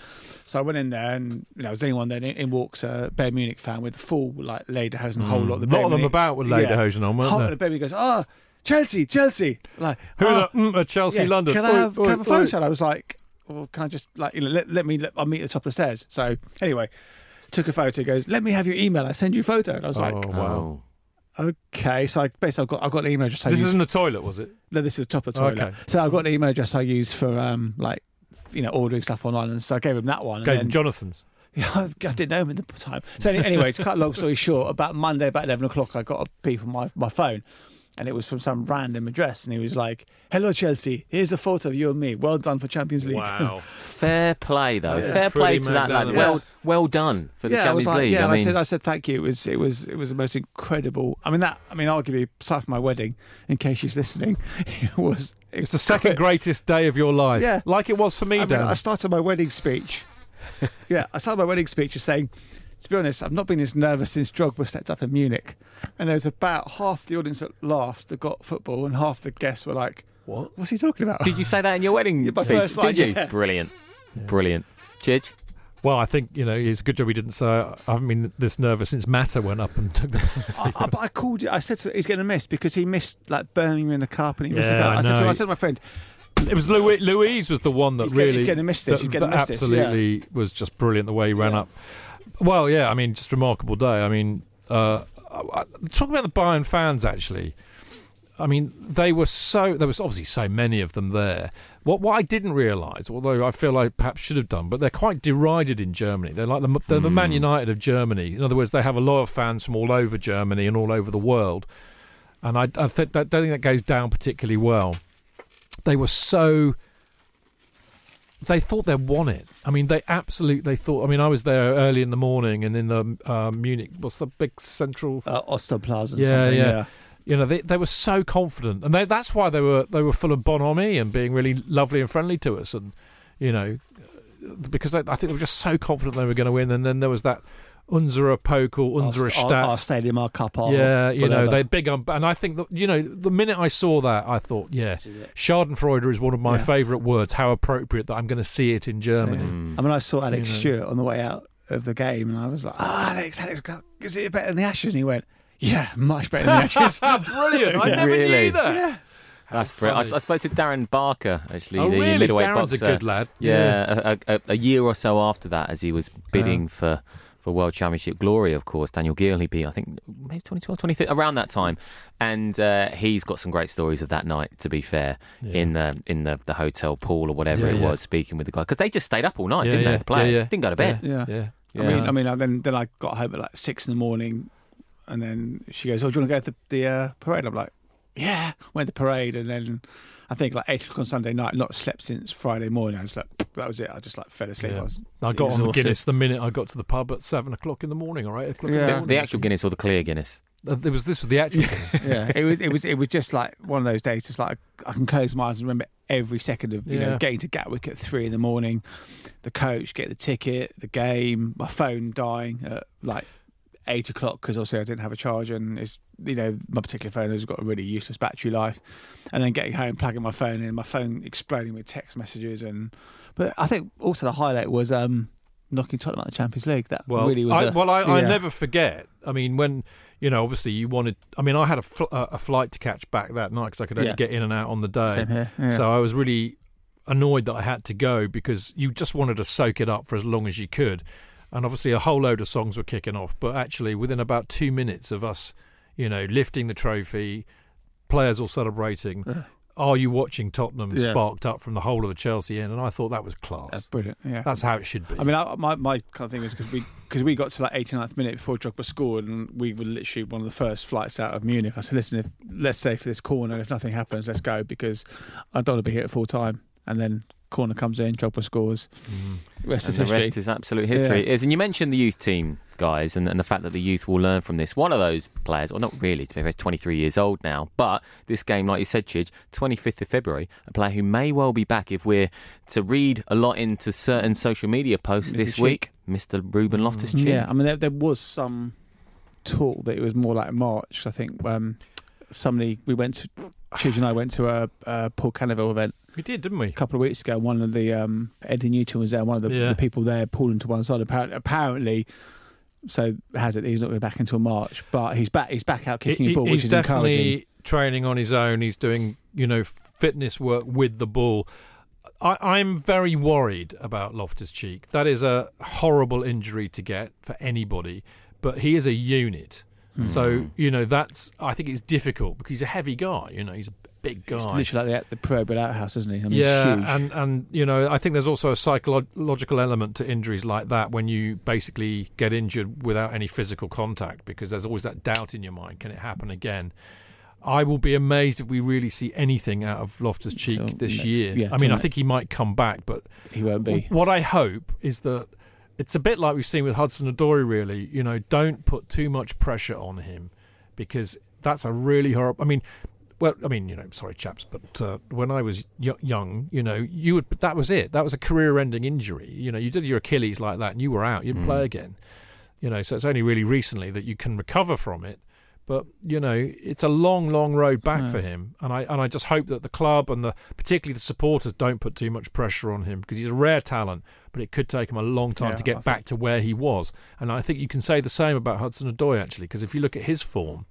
[0.47, 3.11] so I went in there, and you know, was anyone then in, in walks a
[3.15, 5.85] Bayern Munich fan with the full like lederhosen, whole lot of the A lot Bayern
[5.85, 6.57] of them Munich- about with Yeah.
[6.57, 7.47] lederhosen on, weren't Whole- there?
[7.49, 8.25] And the baby goes, oh,
[8.63, 9.59] Chelsea, Chelsea.
[9.77, 11.53] Like, Who oh, are the mm, Chelsea, yeah, London?
[11.53, 12.43] Can I have, can I have a photo?
[12.43, 12.47] oi.
[12.47, 12.63] shot?
[12.63, 13.17] I was like,
[13.49, 15.53] well, can I just like you know let, let me let, I'll meet at the
[15.53, 16.05] top of the stairs.
[16.09, 16.89] So anyway,
[17.51, 18.03] took a photo.
[18.03, 19.05] Goes, let me have your email.
[19.05, 19.73] I send you a photo.
[19.75, 20.81] And I was like, Oh, wow.
[21.39, 21.51] Oh.
[21.73, 22.07] okay.
[22.07, 23.45] So I basically I've got I've got an email address.
[23.45, 24.49] I This use isn't the toilet, was it?
[24.71, 25.59] no, this is the top of the toilet.
[25.61, 25.77] Okay.
[25.87, 28.03] So I've got an email address I use for um like
[28.51, 30.37] you know ordering stuff online, and so I gave him that one.
[30.37, 31.23] and Gave then- him Jonathan's.
[31.57, 33.01] yeah, I didn't know him at the time.
[33.17, 36.21] So anyway, to cut a long story short, about Monday, about eleven o'clock, I got
[36.27, 37.41] a beep on my, my phone,
[37.97, 41.05] and it was from some random address, and he was like, "Hello, Chelsea.
[41.07, 42.15] Here's a photo of you and me.
[42.15, 43.61] Well done for Champions League." Wow.
[43.77, 45.01] Fair play, though.
[45.01, 46.15] That's Fair play to that lad.
[46.15, 48.13] Well, well done for the yeah, I was Champions like, League.
[48.13, 49.15] yeah, I and I, said, I said thank you.
[49.15, 51.17] It was, it was, it was the most incredible.
[51.23, 53.15] I mean, that, I mean, arguably, aside from my wedding,
[53.47, 55.33] in case she's listening, it was.
[55.51, 57.41] It's the second greatest day of your life.
[57.41, 57.61] Yeah.
[57.65, 60.03] Like it was for me, I, mean, I started my wedding speech.
[60.89, 62.29] yeah, I started my wedding speech with saying,
[62.81, 65.55] to be honest, I've not been this nervous since Drogba stepped up in Munich.
[65.97, 69.31] And there was about half the audience that laughed that got football, and half the
[69.31, 70.57] guests were like, What?
[70.57, 71.23] What's he talking about?
[71.23, 72.47] did you say that in your wedding Yeah, speech?
[72.47, 73.13] first line, did you?
[73.13, 73.25] yeah.
[73.25, 73.69] Brilliant.
[74.15, 74.65] Brilliant.
[75.01, 75.31] Chidge?
[75.83, 78.33] Well, I think, you know, it's a good job he didn't say, I haven't been
[78.39, 80.19] this nervous since Mata went up and took the
[80.57, 81.49] I, I, but I called it.
[81.49, 84.07] I said to, he's going to miss because he missed like burning me in the
[84.07, 84.91] cup and he missed the Yeah, cup.
[84.93, 85.29] I I, said to, know.
[85.29, 85.79] I said to my friend,
[86.49, 88.99] It was Louis, Louise was the one that He's gonna- really he's gonna miss this,
[88.99, 89.77] that- he's gonna that miss this, yeah.
[89.83, 91.59] absolutely was just brilliant the way he ran Yeah.
[91.61, 91.69] up.
[92.39, 94.03] Well, yeah, I mean, just remarkable day.
[94.03, 95.03] I mean, uh,
[95.89, 97.55] talk about the Bayern fans actually.
[98.39, 101.51] I mean, they were so there was obviously so many of them there.
[101.83, 104.89] What what I didn't realise, although I feel I perhaps should have done, but they're
[104.89, 106.33] quite derided in Germany.
[106.33, 108.35] They're like the they're the Man United of Germany.
[108.35, 110.91] In other words, they have a lot of fans from all over Germany and all
[110.91, 111.65] over the world.
[112.43, 114.95] And I, I th- don't think that goes down particularly well.
[115.85, 116.75] They were so
[118.41, 119.47] they thought they'd won it.
[119.65, 121.03] I mean, they absolutely they thought.
[121.03, 123.91] I mean, I was there early in the morning and in the uh, Munich.
[123.99, 125.23] What's the big central?
[125.25, 126.17] uh, Osterplaza.
[126.17, 126.85] or Yeah, yeah.
[127.25, 130.13] You know, they they were so confident, and they, that's why they were they were
[130.13, 132.93] full of bonhomie and being really lovely and friendly to us, and
[133.39, 133.79] you know,
[134.69, 136.71] because I, I think they were just so confident they were going to win.
[136.71, 137.41] And then there was that
[137.89, 139.51] Unserer Pokal, Our, Unserer our, Stadt.
[139.65, 141.51] our stadium, our cup, our Yeah, you know, whatever.
[141.51, 144.39] they big um, and I think that you know, the minute I saw that, I
[144.39, 145.27] thought, yeah, This is.
[145.35, 146.63] Schadenfreude is one of my Yeah.
[146.65, 147.33] favourite words.
[147.33, 149.43] How appropriate that I'm going to see it in Germany.
[149.77, 150.59] I mean, I saw Alex You know.
[150.77, 153.61] Stewart on the way out of the game, and I was like, "Oh, Alex, Alex,
[154.01, 155.23] is it better than the Ashes?" And he went,
[155.59, 157.75] "Yeah, much better than the Ashes." Brilliant!
[157.77, 158.27] I never Really?
[158.45, 158.75] knew that.
[158.75, 158.95] yeah,
[159.51, 160.11] That's brilliant.
[160.11, 160.15] I.
[160.15, 162.17] I spoke to Darren Barker, actually, Oh, the really?
[162.17, 162.85] middleweight Darren's boxer.
[162.85, 163.29] a good lad.
[163.39, 167.01] Yeah, A, a, a year or so after that, as he was bidding for,
[167.47, 171.09] for World Championship glory, of course, Daniel Geale, he beat, I think, maybe 2012, 2013,
[171.17, 171.77] around that time.
[172.19, 175.93] And uh, he's got some great stories of that night, to be fair, in the
[176.07, 177.89] in the, the hotel pool or whatever Yeah, it yeah.
[177.89, 178.63] was, speaking with the guy.
[178.63, 180.31] Because they just stayed up all night, Yeah, didn't yeah, they, the players?
[180.31, 180.43] yeah, yeah.
[180.45, 180.99] Didn't go to bed.
[181.01, 181.25] yeah.
[181.29, 181.47] Yeah.
[181.81, 183.97] I mean, I mean, I- then then I got home at like six in the
[183.97, 184.49] morning,
[185.07, 187.45] and then she goes, "Oh, do you want to go to the, the uh, parade?"
[187.45, 187.71] I'm like,
[188.15, 189.81] "Yeah." Went to the parade, and then
[190.29, 191.53] I think like eight o'clock on Sunday night.
[191.55, 192.99] Not slept since Friday morning.
[192.99, 193.89] I was like, that was it.
[193.93, 194.73] I just like fell asleep.
[194.73, 194.79] Yeah.
[194.79, 195.71] I was I got on the.
[195.71, 198.37] Guinness the minute I got to the pub at seven o'clock in the morning, or
[198.41, 198.79] eight o'clock Yeah.
[198.79, 199.07] the The, morning.
[199.07, 200.41] the actual Guinness or the clear Guinness?
[200.67, 202.03] Uh, There was this was the actual Guinness.
[202.05, 204.25] yeah, it was it was it was just like one of those days.
[204.27, 207.09] Just like I can close my eyes and remember every second of you Yeah.
[207.11, 208.83] know getting to Gatwick at three in the morning,
[209.43, 213.25] the coach, get the ticket, the game, my phone dying at like
[213.87, 217.11] eight o'clock because obviously I didn't have a charger and it's you know my particular
[217.11, 218.79] phone has got a really useless battery life,
[219.31, 222.95] and then getting home, plugging my phone in, my phone exploding with text messages and.
[223.35, 225.29] But I think also the highlight was um
[225.69, 226.87] knocking Tottenham out of the Champions League.
[226.87, 227.53] That Well, really was.
[227.53, 229.05] I, a- well, I, I never forget.
[229.27, 229.83] I mean, when
[230.19, 231.15] you know, obviously, you wanted.
[231.37, 233.85] I mean, I had a, fl- a flight to catch back that night because I
[233.85, 234.15] could only Yeah.
[234.15, 235.47] get in and out on the day.
[235.59, 235.69] Yeah.
[235.69, 236.57] So I was really
[237.05, 240.15] annoyed that I had to go because you just wanted to soak it up for
[240.15, 241.03] as long as you could.
[241.51, 243.35] And obviously, a whole load of songs were kicking off.
[243.39, 245.53] But actually, within about two minutes of us,
[245.97, 247.45] you know, lifting the trophy,
[248.07, 249.25] players all celebrating,
[249.75, 251.11] "Are you watching Tottenham?" Yeah.
[251.11, 253.69] sparked up from the whole of the Chelsea end, and I thought that was class.
[253.71, 254.17] That's brilliant.
[254.23, 254.43] Yeah.
[254.43, 255.15] That's how it should be.
[255.19, 257.63] I mean, I, my my kind of thing was because we because we got to
[257.63, 261.19] like 89th minute before Drogba scored, and we were literally one of the first flights
[261.19, 261.73] out of Munich.
[261.75, 265.03] I said, "Listen, if let's say for this corner, if nothing happens, let's go because
[265.53, 268.43] I don't want to be here at full time." And then corner comes in, Drogba
[268.43, 268.89] scores.
[269.63, 270.17] Rest and is the history.
[270.17, 271.17] rest is absolute history.
[271.17, 271.23] Yeah.
[271.23, 273.81] It is, and you mentioned the youth team guys, and, and the fact that the
[273.81, 274.75] youth will learn from this.
[274.75, 277.69] One of those players, or not really, to be fair, he's 23 years old now,
[277.75, 281.53] but this game, like you said, Chidge, 25th of February, a player who may well
[281.53, 282.29] be back if we're
[282.69, 285.37] to read a lot into certain social media posts Mr.
[285.37, 285.63] this Cheek.
[285.63, 285.91] week.
[286.07, 286.41] Mr.
[286.53, 287.27] Ruben Loftus Cheek.
[287.27, 288.73] Yeah, I mean, there, there was some
[289.43, 291.05] talk that it was more like March.
[291.05, 291.77] I think um,
[292.31, 293.29] somebody we went to,
[293.75, 296.67] Chidge and I went to a, a Paul Canoville event we did, didn't we?
[296.67, 297.37] a couple of weeks ago.
[297.37, 299.23] One of the um, Eddie Newton was there.
[299.23, 299.69] One of the, Yeah.
[299.69, 300.99] the people there pulled him to one side.
[301.01, 302.07] Apparently, apparently,
[302.87, 303.63] so has it.
[303.65, 305.51] He's not going to be back until March, but he's back.
[305.51, 307.45] He's back out kicking He- a ball, which is definitely encouraging.
[307.63, 308.61] training on his own.
[308.61, 311.47] He's doing, you know, fitness work with the ball.
[312.19, 314.89] I, I'm very worried about Loftus Cheek.
[314.91, 318.01] That is a horrible injury to get for anybody,
[318.41, 319.63] but he is a unit.
[319.97, 320.05] Hmm.
[320.07, 321.31] So you know that's.
[321.39, 323.31] I think it's difficult because he's a heavy guy.
[323.33, 324.55] You know, he's a big guy.
[324.55, 326.19] literally like the, the proverbial outhouse, isn't he?
[326.19, 330.07] I mean, yeah, and and you know, I think there's also a psychological element to
[330.07, 334.83] injuries like that when you basically get injured without any physical contact because there's always
[334.83, 336.71] that doubt in your mind: can it happen again?
[337.43, 340.97] I will be amazed if we really see anything out of Loftus Cheek Till this
[340.97, 341.35] next- year.
[341.35, 343.85] yeah, I mean, I think he might come back, but he won't be.
[343.89, 345.27] what I hope is that
[345.77, 347.47] it's a bit like we've seen with Hudson Odoi.
[347.47, 350.31] Really, you know, don't put too much pressure on him
[350.75, 352.43] because that's a really horrible.
[352.43, 352.61] I mean,
[353.19, 356.61] well, I mean, you know, sorry, chaps, but uh, when I was y- young, you
[356.61, 357.25] know, you would.
[357.39, 357.91] That was it.
[357.91, 359.29] That was a career-ending injury.
[359.29, 361.25] You know, you did your Achilles like that, and you were out.
[361.25, 361.95] You didn't play again.
[362.61, 365.19] You know, so it's only really recently that you can recover from it.
[365.67, 368.07] But you know, it's a long, long road back Yeah.
[368.07, 370.99] for him, and I and I just hope that the club and the particularly the
[371.01, 374.01] supporters don't put too much pressure on him because he's a rare talent,
[374.31, 376.15] but it could take him a long time Yeah, to I get think- back to
[376.15, 376.93] where he was.
[377.19, 379.81] And I think you can say the same about Hudson Odoi actually, because if you
[379.81, 380.65] look at his form,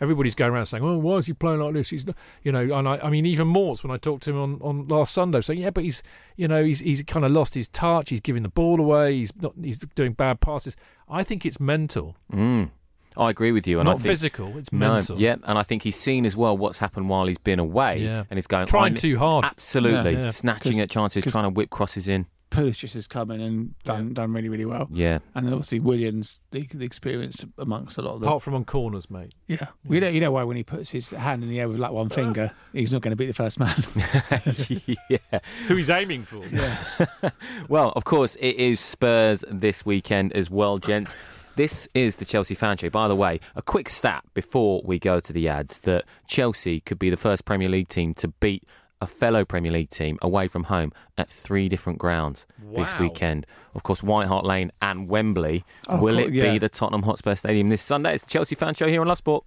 [0.00, 2.74] everybody's going around saying, "Oh, why is he playing like this?" He's not, you know,
[2.78, 5.42] and I, I mean, even Morts when I talked to him on, on last Sunday,
[5.42, 6.02] saying, "Yeah, but he's,
[6.36, 8.08] you know, he's he's kind of lost his touch.
[8.08, 9.12] He's giving the ball away.
[9.16, 9.52] He's not.
[9.62, 10.74] He's doing bad passes.
[11.06, 12.70] I think it's mental, Mm.
[13.18, 13.80] I agree with you.
[13.80, 14.56] And I not think, physical.
[14.56, 15.18] It's No, mental.
[15.18, 18.24] yeah, and I think he's seen as well what's happened while he's been away, Yeah.
[18.30, 19.44] and he's going trying I- too hard.
[19.44, 20.30] Absolutely, Yeah, yeah.
[20.30, 22.26] snatching 'Cause- at chances, trying to whip crosses in.
[22.50, 26.40] Pulisic has come in and done done really really well, Yeah, and then obviously Willian's
[26.50, 28.28] the, the experience amongst a lot of them.
[28.28, 29.34] Apart from on corners, mate.
[29.48, 31.78] Yeah, you know, you know why when he puts his hand in the air with
[31.78, 33.76] like one finger, he's not going to beat the first man.
[35.10, 35.40] yeah.
[35.66, 36.42] Who he's aiming for.
[36.46, 37.30] Yeah.
[37.68, 41.14] well, of course, it is Spurs this weekend as well, gents.
[41.58, 42.88] This is the Chelsea fan show.
[42.88, 47.00] By the way, a quick stat before we go to the ads that Chelsea could
[47.00, 48.62] be the first Premier League team to beat
[49.00, 53.44] a fellow Premier League team away from home at three different grounds this weekend.
[53.74, 55.64] Of course, White Hart Lane and Wembley.
[55.88, 56.52] Oh, Will cool, it yeah.
[56.52, 58.14] be the Tottenham Hotspur Stadium this Sunday?
[58.14, 59.44] It's the Chelsea fan show here on Love Sport.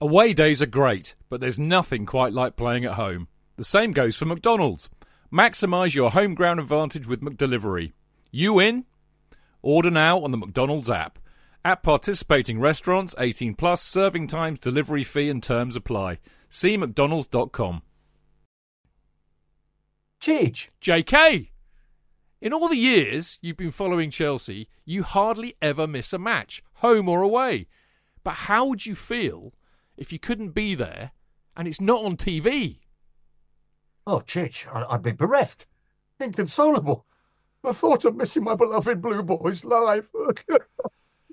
[0.00, 3.28] Away days are great, but there's nothing quite like playing at home.
[3.56, 4.88] The same goes for McDonald's.
[5.30, 7.92] Maximise your home ground advantage with McDelivery.
[8.30, 8.86] You in?
[9.60, 11.18] Order now on the McDonald's app.
[11.66, 16.20] At participating restaurants, 18 plus, serving times, delivery fee and terms apply.
[16.48, 17.82] See mcdonalds.com.
[20.22, 21.48] Chidge, JK!
[22.40, 27.08] In all the years you've been following Chelsea, you hardly ever miss a match, home
[27.08, 27.66] or away.
[28.22, 29.52] But how would you feel
[29.96, 31.10] if you couldn't be there
[31.56, 32.78] and it's not on TV?
[34.06, 35.66] oh, Chidge, I- I'd be bereft,
[36.20, 37.06] inconsolable.
[37.64, 40.08] The thought of missing my beloved Blue Boys live.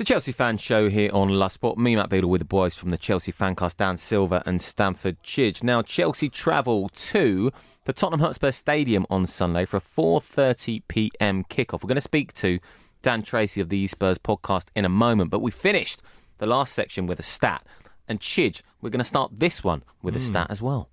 [0.00, 1.76] It's a Chelsea fan show here on Love Sport.
[1.76, 5.62] Me, Matt Beadle, with the boys from the Chelsea Fancast, Dan Silver and Stamford Chidge.
[5.62, 7.52] Now, Chelsea travel to
[7.84, 11.44] the Tottenham Hotspur Stadium on Sunday for a 4:30 p.m.
[11.44, 11.82] kickoff.
[11.82, 12.60] We're going to speak to
[13.02, 16.00] Dan Tracy of the Spurs podcast in a moment, but we finished
[16.38, 17.62] the last section with a stat.
[18.08, 20.88] And Chidge, we're going to start this one with a stat as well.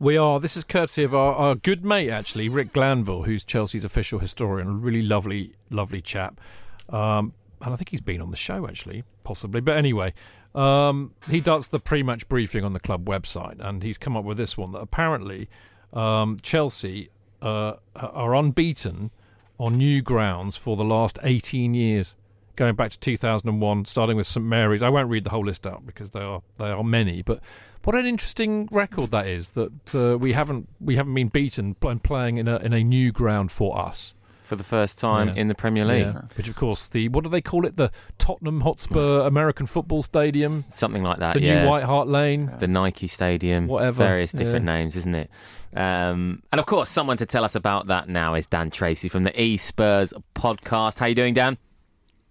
[0.00, 0.40] We are.
[0.40, 4.66] This is courtesy of our, our good mate, actually, Rick Glanville, who's Chelsea's official historian.
[4.66, 6.40] A really lovely, lovely chap.
[6.88, 9.60] Um, and I think he's been on the show, actually, possibly.
[9.60, 10.14] But anyway,
[10.54, 13.60] um, he does the pre match briefing on the club website.
[13.60, 15.48] And he's come up with this one that apparently
[15.92, 17.10] um, Chelsea
[17.42, 19.10] uh, are unbeaten
[19.58, 22.14] on new grounds for the last 18 years.
[22.56, 24.82] Going back to 2001, starting with St Mary's.
[24.82, 27.40] I won't read the whole list out because there are there are many, but
[27.84, 32.02] what an interesting record that is that uh, we haven't we haven't been beaten and
[32.02, 34.14] playing in a in a new ground for us.
[34.48, 35.34] For the first time Yeah.
[35.42, 36.06] in the Premier League.
[36.06, 36.22] Yeah.
[36.36, 37.76] Which of course the what do they call it?
[37.76, 41.64] The Tottenham Hotspur American Football Stadium, Something like that, the yeah.
[41.64, 42.50] new White Hart Lane.
[42.58, 44.74] the Nike Stadium, Whatever, various different yeah.
[44.76, 45.30] names, isn't it?
[45.76, 49.24] Um, and of course, someone to tell us about that now is Dan Tracy from
[49.24, 50.98] the E Spurs podcast.
[50.98, 51.58] How are you doing, Dan?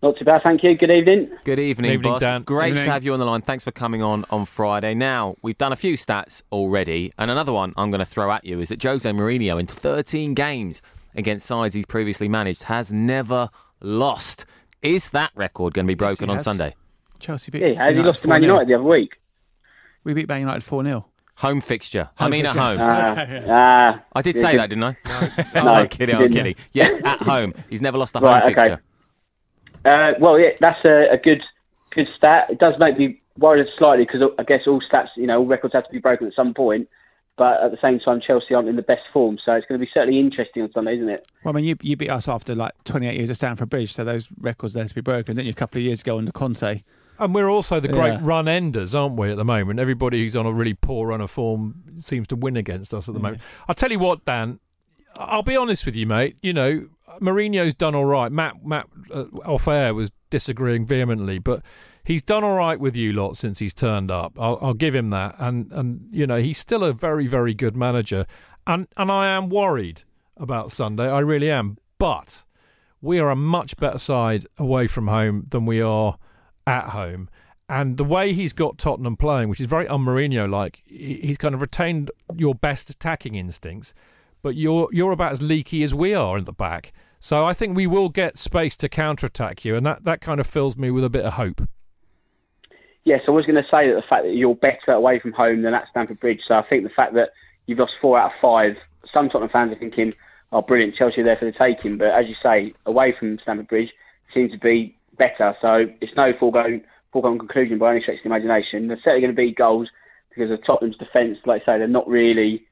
[0.01, 0.75] Not too bad, thank you.
[0.75, 1.29] Good evening.
[1.43, 2.21] Good evening, Evening, boss.
[2.21, 2.43] Dan.
[2.43, 2.83] Great Evening.
[2.85, 3.41] to have you on the line.
[3.41, 4.93] Thanks for coming on on Friday.
[4.95, 8.43] Now we've done a few stats already, and another one I'm going to throw at
[8.43, 10.81] you is that Jose Mourinho in 13 games
[11.17, 13.49] against sides he's previously managed has never
[13.81, 14.45] lost.
[14.81, 16.43] Is that record going to be broken he on has.
[16.45, 16.75] Sunday?
[17.19, 17.61] Chelsea beat.
[17.61, 18.43] Yeah, how he United lost to Man 4-0.
[18.43, 19.15] United the other week.
[20.03, 21.05] We beat Man United 4 0.
[21.37, 22.09] Home fixture.
[22.17, 22.77] I Home mean, at home.
[22.81, 24.97] Ah, Okay, ah, I did say that, didn't I?
[25.53, 26.15] No, I'm kidding.
[26.15, 26.55] I'm kidding.
[26.71, 27.53] Yes, at home.
[27.69, 28.53] He's never lost a home Right, okay.
[28.53, 28.81] fixture.
[29.85, 31.41] Uh, well, yeah, that's a, a good
[31.91, 32.47] good stat.
[32.49, 35.73] It does make me worried slightly because I guess all stats, you know, all records
[35.73, 36.87] have to be broken at some point.
[37.37, 39.85] But at the same time, Chelsea aren't in the best form, so it's going to
[39.85, 41.27] be certainly interesting on Sunday, isn't it?
[41.43, 44.03] Well, I mean, you, you beat us after like 28 years of Stamford Bridge, so
[44.03, 45.51] those records there to be broken, didn't you?
[45.51, 46.81] A couple of years ago under Conte.
[47.19, 48.19] And we're also the great Yeah.
[48.21, 49.79] run enders, aren't we, at the moment?
[49.79, 53.13] Everybody who's on a really poor run of form seems to win against us at
[53.13, 53.41] the moment.
[53.67, 54.59] I'll tell you what, Dan,
[55.15, 56.37] I'll be honest with you, mate.
[56.41, 56.87] You know,
[57.19, 58.31] Mourinho's done all right.
[58.31, 61.61] Matt, Matt uh, off air was disagreeing vehemently, but
[62.07, 64.39] he's done all right with you lot since he's turned up.
[64.39, 65.35] I'll, I'll give him that.
[65.39, 68.25] And, and, you know, he's still a very, very good manager.
[68.65, 70.03] And, and I am worried
[70.37, 71.09] about Sunday.
[71.09, 71.77] I really am.
[71.99, 72.45] But
[73.01, 76.17] we are a much better side away from home than we are
[76.65, 77.29] at home.
[77.67, 81.53] And the way he's got Tottenham playing, which is very un Mourinho like, he's kind
[81.53, 83.93] of retained your best attacking instincts,
[84.41, 86.93] but you're you're about as leaky as we are in the back.
[87.19, 90.39] So I think we will get space to counter attack you, and that, that kind
[90.39, 91.67] of fills me with a bit of hope.
[93.07, 95.61] Yes, I was going to say that the fact that you're better away from home
[95.61, 96.41] than at Stamford Bridge.
[96.45, 97.29] So I think the fact that
[97.65, 98.75] you've lost four out of five,
[99.13, 100.13] some Tottenham fans are thinking,
[100.51, 103.69] "Oh, brilliant, Chelsea are there for the taking." But as you say, away from Stamford
[103.69, 103.93] Bridge
[104.33, 105.55] seems to be better.
[105.61, 106.81] So it's no foregone
[107.13, 108.89] foregone conclusion by any stretch of the imagination.
[108.89, 109.87] There's certainly going to be goals
[110.27, 111.37] because of Tottenham's defence.
[111.45, 112.67] Like I say, they're not really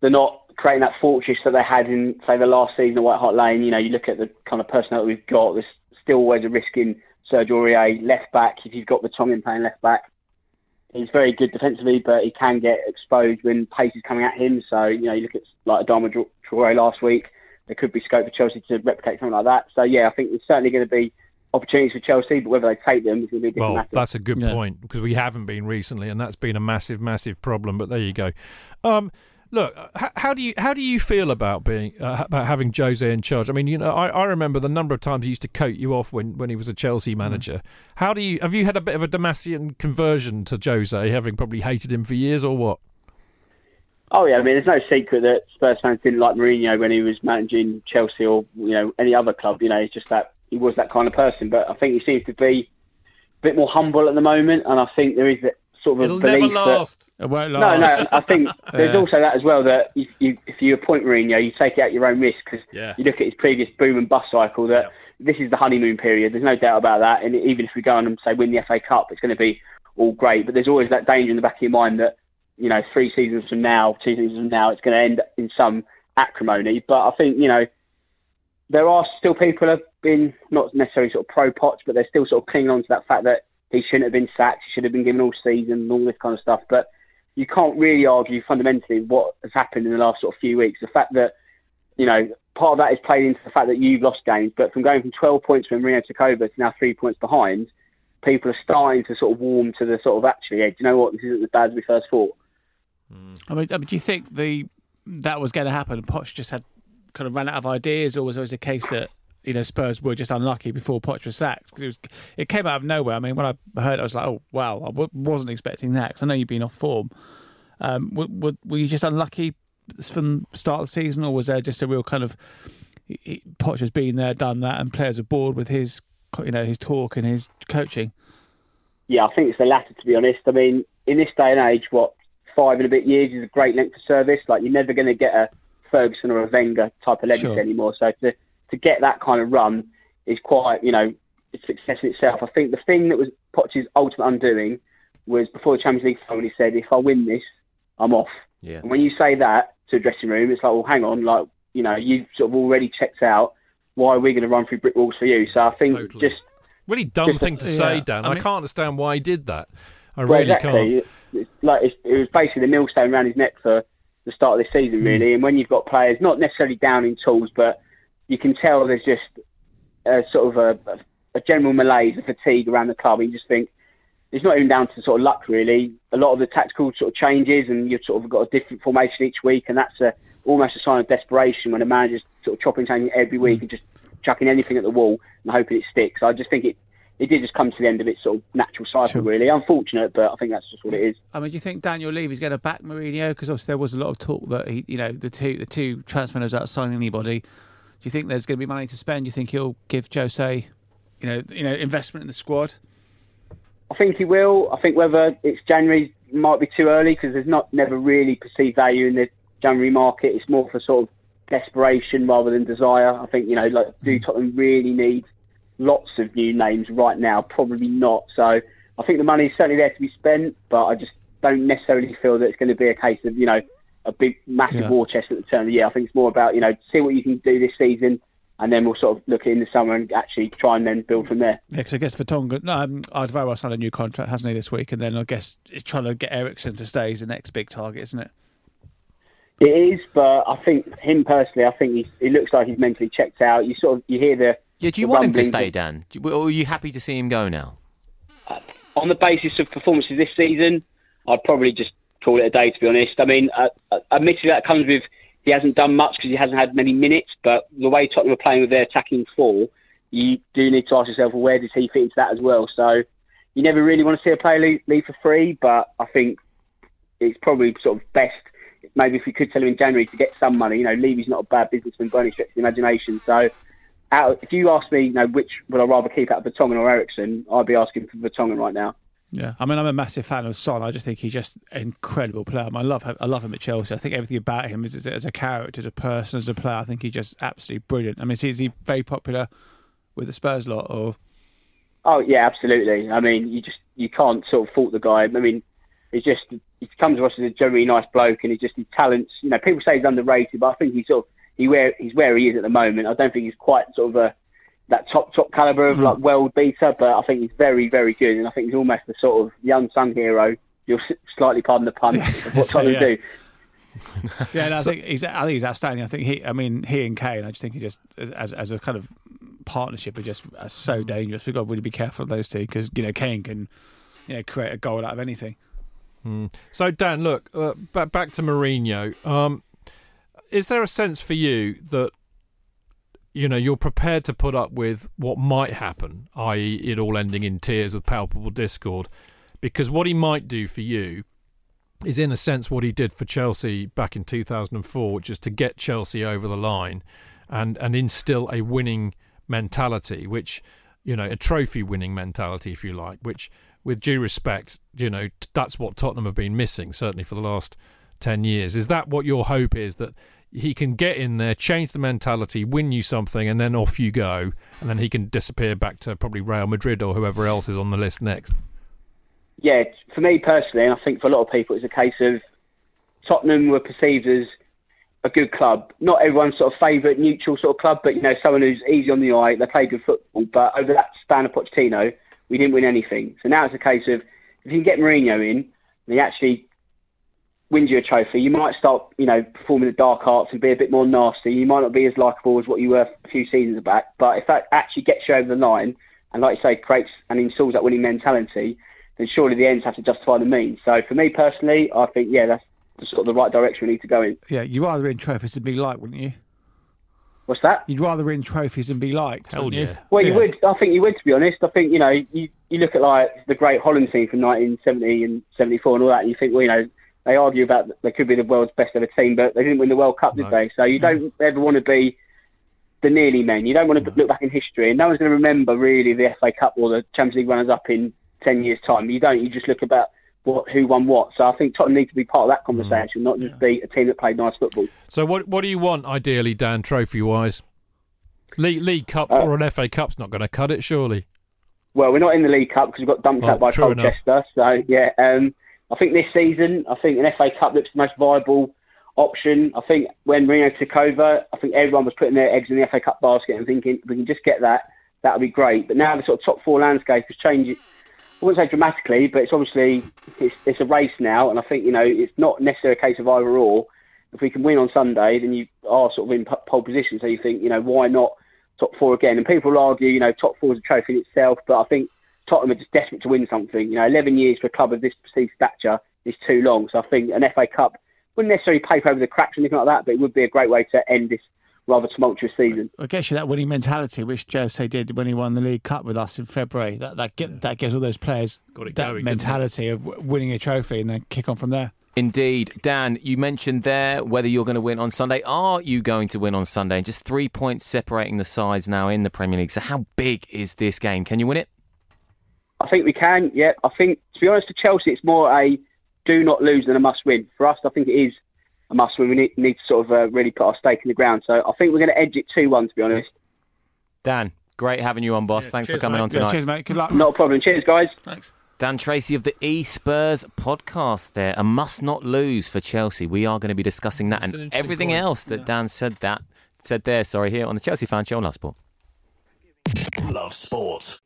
[0.00, 3.20] they're not creating that fortress that they had in, say, the last season at White
[3.20, 3.62] Hart Lane.
[3.62, 5.52] You know, you look at the kind of personnel that we've got.
[5.52, 5.64] There's
[6.02, 8.56] still always a risk in Serge Aurier, left back.
[8.64, 10.10] If you've got Vertonghen playing left back,
[10.92, 14.62] he's very good defensively, but he can get exposed when pace is coming at him.
[14.68, 17.26] So you know, you look at like Adama Dra- Traore last week.
[17.66, 19.66] There could be scope for Chelsea to replicate something like that.
[19.74, 21.12] So yeah, I think there's certainly going to be
[21.54, 23.74] opportunities for Chelsea, but whether they take them is going to be a different Well,
[23.76, 23.88] matter.
[23.92, 24.52] that's a good Yeah.
[24.52, 27.78] point because we haven't been recently, and that's been a massive, massive problem.
[27.78, 28.30] But there you go.
[28.82, 29.12] Um,
[29.50, 33.10] look, how, how do you how do you feel about being uh, about having Jose
[33.10, 33.50] in charge?
[33.50, 35.76] I mean, you know, I, I remember the number of times he used to coat
[35.76, 37.62] you off when, when he was a Chelsea manager.
[37.96, 41.36] How do you have you had a bit of a Damascene conversion to Jose, having
[41.36, 42.78] probably hated him for years, or what?
[44.12, 47.00] Oh yeah, I mean, there's no secret that Spurs fans didn't like Mourinho when he
[47.00, 49.62] was managing Chelsea or you know any other club.
[49.62, 51.48] You know, it's just that he was that kind of person.
[51.48, 52.68] But I think he seems to be
[53.40, 56.04] a bit more humble at the moment, and I think there is a sort of
[56.04, 56.66] It'll never belief that.
[56.66, 57.10] last.
[57.18, 58.00] It won't No, last.
[58.00, 59.00] no, I think there's Yeah.
[59.00, 61.92] also that as well that if you, if you appoint Mourinho, you take it at
[61.92, 62.94] your own risk because Yeah.
[62.98, 64.66] you look at his previous boom and bust cycle.
[64.68, 66.32] That this is the honeymoon period.
[66.32, 67.22] There's no doubt about that.
[67.24, 69.36] And even if we go on and say win the FA Cup, it's going to
[69.36, 69.60] be
[69.96, 70.46] all great.
[70.46, 72.16] But there's always that danger in the back of your mind that
[72.58, 75.50] you know three seasons from now, two seasons from now, it's going to end in
[75.56, 75.84] some
[76.16, 76.84] acrimony.
[76.86, 77.64] But I think you know
[78.68, 82.06] there are still people who have been not necessarily sort of pro Poch, but they're
[82.08, 84.72] still sort of clinging on to that fact that he shouldn't have been sacked, he
[84.72, 86.60] should have been given all season, and all this kind of stuff.
[86.68, 86.90] But
[87.34, 90.80] you can't really argue fundamentally what has happened in the last sort of few weeks.
[90.80, 91.34] The fact that
[92.00, 94.72] you know, part of that is played into the fact that you've lost games, but
[94.72, 97.66] from going from 12 points when Mourinho took over to now three points behind,
[98.24, 100.84] people are starting to sort of warm to the sort of actually, yeah, do you
[100.84, 102.34] know what, this isn't as bad as we first thought.
[103.10, 103.14] I
[103.54, 104.66] mean, I mean, do you think the
[105.06, 106.00] that was going to happen?
[106.02, 106.64] Poch just had
[107.12, 109.10] kind of ran out of ideas, or was it always a case that
[109.44, 111.66] you know Spurs were just unlucky before Poch was sacked?
[111.66, 111.98] Because it was
[112.36, 113.16] it came out of nowhere.
[113.16, 115.92] I mean, when I heard, it, I was like, oh wow, I w- wasn't expecting
[115.94, 116.08] that.
[116.08, 117.10] Because I know you've been off form.
[117.80, 119.54] Um, were, were, were you just unlucky
[120.02, 122.36] from the start of the season, or was there just a real kind of
[123.06, 126.00] he- Poch has been there, done that, and players are bored with his
[126.44, 128.12] you know his talk and his coaching?
[129.08, 130.38] Yeah, I think it's the latter, to be honest.
[130.46, 132.12] I mean, in this day and age, what,
[132.54, 134.38] five and a bit years is a great length of service.
[134.46, 135.48] Like, you're never going to get a
[135.90, 137.58] Ferguson or a Wenger type of legacy Sure.
[137.58, 137.92] anymore.
[137.98, 138.32] So to,
[138.70, 139.84] to get that kind of run
[140.26, 141.12] is quite, you know,
[141.66, 142.40] success in itself.
[142.42, 144.78] I think the thing that was Poch's ultimate undoing
[145.26, 147.42] was before the Champions League final, he said, if I win this,
[147.98, 148.28] I'm off.
[148.60, 148.78] Yeah.
[148.78, 151.46] And when you say that to a dressing room, it's like, well, hang on, like,
[151.72, 153.54] you know, you've sort of already checked out.
[153.94, 155.46] Why are we going to run through brick walls for you?
[155.52, 156.20] So I think Totally.
[156.28, 156.40] just
[156.88, 158.00] Really dumb Just- thing to say, yeah.
[158.04, 158.24] Dan.
[158.24, 159.68] I I, can't understand why he did that.
[160.16, 160.70] I Well, really exactly.
[160.72, 161.06] can't.
[161.32, 163.84] It's like it's, it was basically the millstone around his neck for
[164.24, 164.78] the start of this Hmm.
[164.86, 165.32] season, really.
[165.34, 167.80] And when you've got players not necessarily down in tools, but
[168.30, 169.44] you can tell there's just
[170.06, 170.98] a sort of a,
[171.34, 173.18] a general malaise, a fatigue around the club.
[173.18, 173.68] And you just think
[174.30, 175.92] it's not even down to sort of luck, really.
[176.12, 178.82] A lot of the tactical sort of changes, and you've sort of got a different
[178.82, 180.14] formation each week, and that's a,
[180.44, 183.62] almost a sign of desperation when a manager's sort of chopping changing every week mm.
[183.62, 183.82] and just
[184.24, 186.22] chucking anything at the wall and hoping it sticks.
[186.22, 186.76] I just think it.
[187.18, 189.48] It did just come to the end of its sort of natural cycle, really.
[189.48, 191.16] Unfortunate, but I think that's just what it is.
[191.34, 193.28] I mean, do you think Daniel Levy's going to back Mourinho?
[193.28, 195.66] Because obviously there was a lot of talk that he, you know, the two the
[195.66, 197.42] two transfer windows out signing anybody.
[198.00, 199.24] Do you think there's going to be money to spend?
[199.24, 200.68] Do you think he'll give Jose,
[201.20, 202.74] you know, you know, investment in the squad?
[203.90, 204.72] I think he will.
[204.72, 208.76] I think whether it's January might be too early because there's not never really perceived
[208.76, 209.28] value in the
[209.60, 210.28] January market.
[210.34, 211.08] It's more for sort of
[211.50, 213.12] desperation rather than desire.
[213.12, 214.24] I think you know, like, do mm.
[214.24, 215.24] Tottenham really need
[215.78, 217.42] lots of new names right now?
[217.42, 218.24] Probably not.
[218.34, 221.66] So I think the money is certainly there to be spent, but I just don't
[221.66, 223.60] necessarily feel that it's going to be a case of you know
[224.04, 224.88] a big massive Yeah.
[224.90, 225.86] war chest at the turn of the year.
[225.86, 228.20] I think it's more about you know see what you can do this season.
[228.62, 231.28] And then we'll sort of look in the summer and actually try and then build
[231.28, 231.60] from there.
[231.70, 234.70] Yeah, because I guess Vertonghen, no, um, Alvaro signed a new contract, hasn't he, this
[234.70, 234.92] week?
[234.92, 237.70] And then I guess it's trying to get Eriksen to stay is the next big
[237.70, 238.30] target, isn't it?
[239.60, 243.08] It is, but I think him personally, I think he's, he looks like he's mentally
[243.08, 243.64] checked out.
[243.64, 246.04] You sort of you hear the Yeah, do you want him to stay, of- Dan?
[246.10, 247.78] Do you- Or are you happy to see him go now?
[248.96, 250.82] on the basis of performances this season.
[251.26, 251.92] I'd probably just
[252.24, 253.18] call it a day, to be honest.
[253.18, 255.02] I mean, uh, uh, admittedly, that comes with
[255.42, 257.30] he hasn't done much because he hasn't had many minutes.
[257.42, 259.68] But the way Tottenham are playing with their attacking four,
[260.10, 262.68] you do need to ask yourself, well, where does he fit into that as well?
[262.74, 263.02] So
[263.54, 266.38] you never really want to see a player leave, leave for free, but I think
[267.20, 268.34] it's probably sort of best.
[268.94, 271.28] Maybe if we could tell him in January to get some money, you know, Levy's
[271.28, 273.20] not a bad businessman by any stretch of the imagination.
[273.20, 273.50] So,
[274.12, 276.76] out, if you ask me, you know, which would I rather keep out of Vertonghen
[276.76, 278.96] or Eriksen, I'd be asking for Vertonghen right now.
[279.32, 280.82] Yeah, I mean, I'm a massive fan of Son.
[280.82, 282.68] I just think he's just an incredible player.
[282.74, 283.16] I, love him.
[283.20, 283.94] I love him at Chelsea.
[283.94, 286.54] I think everything about him is, is as a character, as a person, as a
[286.54, 286.74] player.
[286.74, 288.20] I think he's just absolutely brilliant.
[288.20, 289.48] I mean, is he, very popular
[290.16, 291.14] with the Spurs lot, or
[292.04, 293.10] Oh yeah, absolutely.
[293.10, 295.24] I mean, you just you can't sort of fault the guy.
[295.24, 295.62] I mean,
[296.12, 299.30] he's just he comes across as a generally nice bloke, and he's just his talents.
[299.42, 302.14] You know, people say he's underrated, but I think he's sort of he where he's
[302.14, 303.06] where he is at the moment.
[303.06, 304.34] I don't think he's quite sort of a
[304.90, 308.36] that top top caliber of like world beater, but I think he's very very good,
[308.36, 310.56] and I think he's almost the sort of the unsung hero.
[310.86, 311.00] You'll
[311.38, 313.00] slightly pardon the pun of what So, Tottenham yeah.
[313.00, 313.18] do.
[314.52, 315.24] yeah, no, I think he's.
[315.24, 316.04] I think he's outstanding.
[316.04, 316.44] I think he.
[316.44, 317.44] I mean, he and Kane.
[317.44, 319.08] I just think he just as as, as a kind of
[319.64, 321.46] partnership are just are so dangerous.
[321.46, 323.68] We've got to really be careful of those two because you know Kane can,
[324.26, 325.56] you know, create a goal out of anything.
[326.72, 329.14] So Dan, look, uh, back back to Mourinho.
[329.26, 329.62] Um,
[330.50, 332.10] is there a sense for you that
[333.32, 337.42] you know you're prepared to put up with what might happen, i.e., it all ending
[337.42, 339.08] in tears with palpable discord,
[339.60, 341.24] because what he might do for you
[342.04, 345.50] is, in a sense, what he did for Chelsea back in 2004, which is to
[345.50, 347.02] get Chelsea over the line
[347.48, 349.14] and and instill a winning
[349.48, 350.62] mentality, which
[351.04, 353.50] you know a trophy winning mentality, if you like, which
[353.84, 357.76] with due respect, you know, that's what Tottenham have been missing, certainly for the last
[358.20, 358.76] 10 years.
[358.76, 359.96] Is that what your hope is?
[359.96, 360.14] That
[360.52, 364.10] he can get in there, change the mentality, win you something, and then off you
[364.10, 367.76] go, and then he can disappear back to probably Real Madrid or whoever else is
[367.76, 368.52] on the list next?
[369.62, 369.84] yeah,
[370.14, 372.40] for me personally, and I think for a lot of people, it's a case of
[373.28, 374.46] Tottenham were perceived as
[375.22, 375.92] a good club.
[376.00, 379.10] Not everyone's sort of favourite neutral sort of club, but you know, someone who's easy
[379.10, 379.56] on the eye.
[379.56, 382.12] They play good football, but over that span of Pochettino,
[382.48, 383.36] we didn't win anything.
[383.42, 384.22] So now it's a case of
[384.64, 386.66] if you can get Mourinho in, and he actually
[387.70, 390.72] wins you a trophy, you might start, you know, performing the dark arts and be
[390.72, 391.52] a bit more nasty.
[391.52, 394.06] You might not be as likable as what you were a few seasons back.
[394.18, 395.96] But if that actually gets you over the line,
[396.32, 398.76] and like you say, creates and installs that winning mentality,
[399.18, 400.78] then surely the ends have to justify the means.
[400.84, 402.64] So for me personally, I think yeah, that's
[402.98, 404.36] the sort of the right direction we need to go in.
[404.48, 406.32] Yeah, you'd rather win trophies than be liked, wouldn't you?
[407.46, 407.82] What's that?
[407.88, 409.52] You'd rather win trophies than be liked.
[409.52, 409.90] Hell wouldn't yeah.
[409.90, 409.98] You?
[410.10, 410.36] Well, you Yeah.
[410.36, 410.56] would.
[410.64, 411.16] I think you would.
[411.16, 414.08] To be honest, I think you know you you look at like the great Holland
[414.12, 416.88] team from 1970 and 74 and all that, and you think well, you know,
[417.24, 419.88] they argue about they could be the world's best ever team, but they didn't win
[419.88, 420.50] the World Cup, did No.
[420.50, 420.70] they?
[420.76, 422.16] So you don't ever want to be
[423.02, 423.66] the nearly men.
[423.66, 426.12] You don't want to look back in history, and no one's going to remember really
[426.14, 428.12] the FA Cup or the Champions League runners up in
[428.46, 429.10] 10 years' time.
[429.10, 429.42] You don't.
[429.42, 430.08] You just look about
[430.44, 431.30] what who won what.
[431.36, 433.86] So I think Tottenham need to be part of that conversation, not just be a
[433.86, 434.86] team that played nice football.
[435.08, 437.62] So what what do you want ideally, Dan, trophy wise?
[438.58, 441.26] League, League Cup Uh, or an FA Cup's not going to cut it, surely.
[441.94, 443.76] Well, we're not in the League Cup because we got dumped Oh, out by enough.
[443.76, 444.44] Colchester.
[444.54, 445.54] So yeah, um,
[445.90, 448.74] I think this season, I think an FA Cup looks the most viable
[449.16, 449.72] option.
[449.76, 452.86] I think when Mourinho took over, I think everyone was putting their eggs in the
[452.90, 454.82] FA Cup basket and thinking if we can just get that,
[455.22, 455.88] that would be great.
[455.88, 457.78] But now the sort of top four landscape has changed.
[458.40, 460.02] I wouldn't say dramatically, but it's obviously
[460.38, 463.18] it's, it's a race now, and I think you know it's not necessarily a case
[463.18, 463.86] of either or.
[464.32, 467.18] If we can win on Sunday, then you are sort of in pole position.
[467.20, 468.30] So you think, you know, why not
[468.78, 469.36] top four again?
[469.36, 472.08] And people argue, you know, top four is a trophy in itself, but I think
[472.50, 473.88] Tottenham are just desperate to win something.
[473.88, 476.88] You know, 11 years for a club of this perceived stature is too long.
[476.92, 477.94] So I think an FA Cup
[478.36, 480.48] wouldn't necessarily paper over the cracks or anything like that, but it would be a
[480.48, 481.40] great way to end this
[481.86, 482.90] rather tumultuous season.
[482.98, 486.04] I guess you that winning mentality, which Jose did when he won the League Cup
[486.04, 486.96] with us in February.
[486.96, 490.52] That that get, that gives all those players Got it that going, mentality of winning
[490.52, 491.92] a trophy and then kick on from there.
[492.16, 492.72] Indeed.
[492.82, 495.42] Dan, you mentioned there whether you're going to win on Sunday.
[495.46, 496.96] Are you going to win on Sunday?
[496.96, 499.70] And just three points separating the sides now in the Premier League.
[499.70, 501.24] So, how big is this game?
[501.24, 501.68] Can you win it?
[502.80, 503.72] I think we can, yeah.
[503.84, 505.78] I think, to be honest, to Chelsea, it's more a
[506.26, 507.46] do not lose than a must win.
[507.56, 508.32] For us, I think it is
[508.90, 509.28] a must win.
[509.28, 511.42] We need, need to sort of uh, really put our stake in the ground.
[511.46, 513.28] So I think we're going to edge it 2 1, to be honest.
[514.22, 515.70] Dan, great having you on, boss.
[515.70, 516.22] Thanks for coming mate.
[516.24, 516.52] on Yeah, tonight.
[516.52, 516.84] cheers, mate.
[516.86, 517.12] Good luck.
[517.12, 517.60] Not a problem.
[517.60, 518.08] Cheers, guys.
[518.22, 518.50] Thanks.
[518.78, 521.52] Dan Tracy of the E Spurs podcast there.
[521.58, 523.26] A must not lose for Chelsea.
[523.26, 525.20] We are going to be discussing that That's and interesting everything point.
[525.20, 526.40] else that Dan said that
[526.82, 528.74] said there, sorry, here on the Chelsea Fan Show on Love Sport.
[530.30, 531.20] Love sport.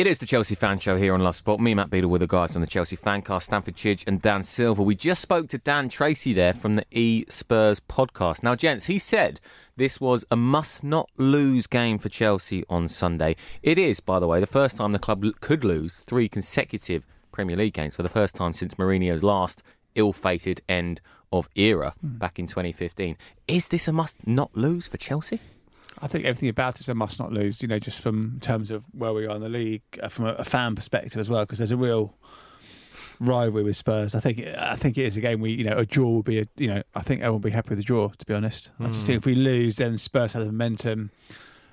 [0.00, 1.60] It is the Chelsea Fan Show here on Love Sport.
[1.60, 4.82] Me, Matt Beadle, with the guys from the Chelsea Fancast, Stamford Chidge and Dan Silver.
[4.82, 8.42] We just spoke to Dan Tracy there from the E Spurs podcast.
[8.42, 9.40] Now, gents, he said
[9.76, 13.36] this was a must not lose game for Chelsea on Sunday.
[13.62, 17.58] It is, by the way, the first time the club could lose three consecutive Premier
[17.58, 19.62] League games for the first time since Mourinho's last
[19.96, 22.16] ill fated end of era hmm.
[22.16, 23.18] back in 2015.
[23.46, 25.40] Is this a must not lose for Chelsea?
[26.02, 27.62] I think everything about it is a must not lose.
[27.62, 30.32] You know, just from terms of where we are in the league, uh, from a,
[30.34, 32.16] a fan perspective as well, because there's a real
[33.20, 34.14] rivalry with Spurs.
[34.14, 36.22] I think it, I think it is a game we you know a draw will
[36.22, 38.08] be a you know I think everyone will be happy with the draw.
[38.08, 41.10] To be honest, I just think if we lose, then Spurs have the momentum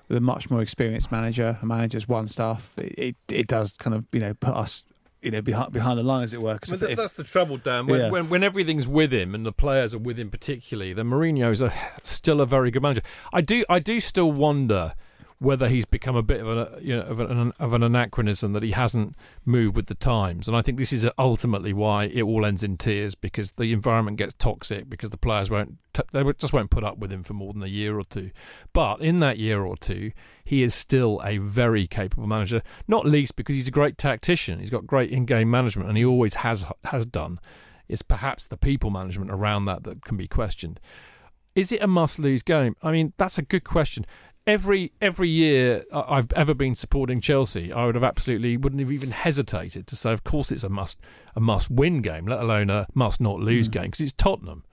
[0.07, 1.57] with a much more experienced manager.
[1.61, 2.73] A manager's one staff.
[2.78, 4.84] It, it it does kind of you know put us
[5.28, 6.57] you know behind behind the line as it were.
[6.57, 7.86] 'cause if- th- if- that's the trouble, Dan.
[7.86, 8.09] When, Yeah.
[8.09, 11.71] when when everything's with him and the players are with him, particularly, then Mourinho's a,
[12.01, 13.01] still a very good manager.
[13.34, 14.93] I do I do still wonder
[15.40, 18.64] whether he's become a bit of an you know of an, of an anachronism that
[18.64, 19.16] he hasn't
[19.46, 20.48] moved with the times.
[20.48, 24.18] And I think this is ultimately why it all ends in tears because the environment
[24.18, 25.78] gets toxic because the players won't
[26.12, 28.32] they just won't put up with him for more than a year or two.
[28.74, 30.12] But in that year or two,
[30.44, 32.62] he is still a very capable manager.
[32.88, 34.60] Not least because he's a great tactician.
[34.60, 37.40] He's got great in-game management, and he always has has done.
[37.88, 40.80] It's perhaps the people management around that that can be questioned.
[41.56, 42.76] Is it a must-lose game?
[42.84, 44.06] I mean, that's a good question.
[44.48, 48.91] Every every year I- I've ever been supporting Chelsea, I would have absolutely wouldn't have
[48.91, 50.98] even hesitated to say, of course, it's a must
[51.36, 53.72] a must-win game, let alone a must-not-lose hmm.
[53.72, 54.64] game, because it's Tottenham.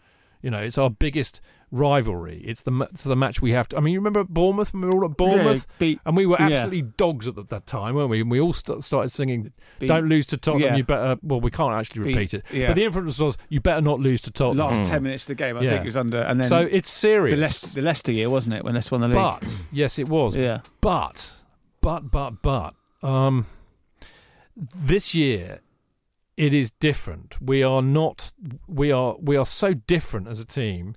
[0.40, 1.40] You know, it's our biggest
[1.74, 2.40] rivalry.
[2.46, 3.76] It's the it's the match we have to.
[3.76, 4.72] I mean, you remember Bournemouth?
[4.72, 6.46] when We were all at Bournemouth, beat- and we were yeah.
[6.46, 8.20] absolutely dogs at the, that time, weren't we?
[8.20, 10.76] And we all st- started singing, Beat- "Don't lose to Tottenham." yeah.
[10.76, 11.18] You better.
[11.22, 12.68] Well, we can't actually Beat- repeat it, yeah.
[12.68, 15.34] but the influence was, "You better not lose to Tottenham." last ten minutes of the
[15.34, 15.70] game, I Yeah.
[15.70, 17.34] think it was under, and then so it's serious.
[17.34, 19.16] the Leicester, the Leicester year, wasn't it, when Leicester won the league?
[19.16, 20.36] But yes, it was.
[20.36, 21.34] yeah, But
[21.80, 23.46] but but but um,
[24.56, 25.60] this year
[26.36, 27.40] it is different.
[27.40, 28.32] We are not.
[28.66, 30.96] We are we are so different as a team,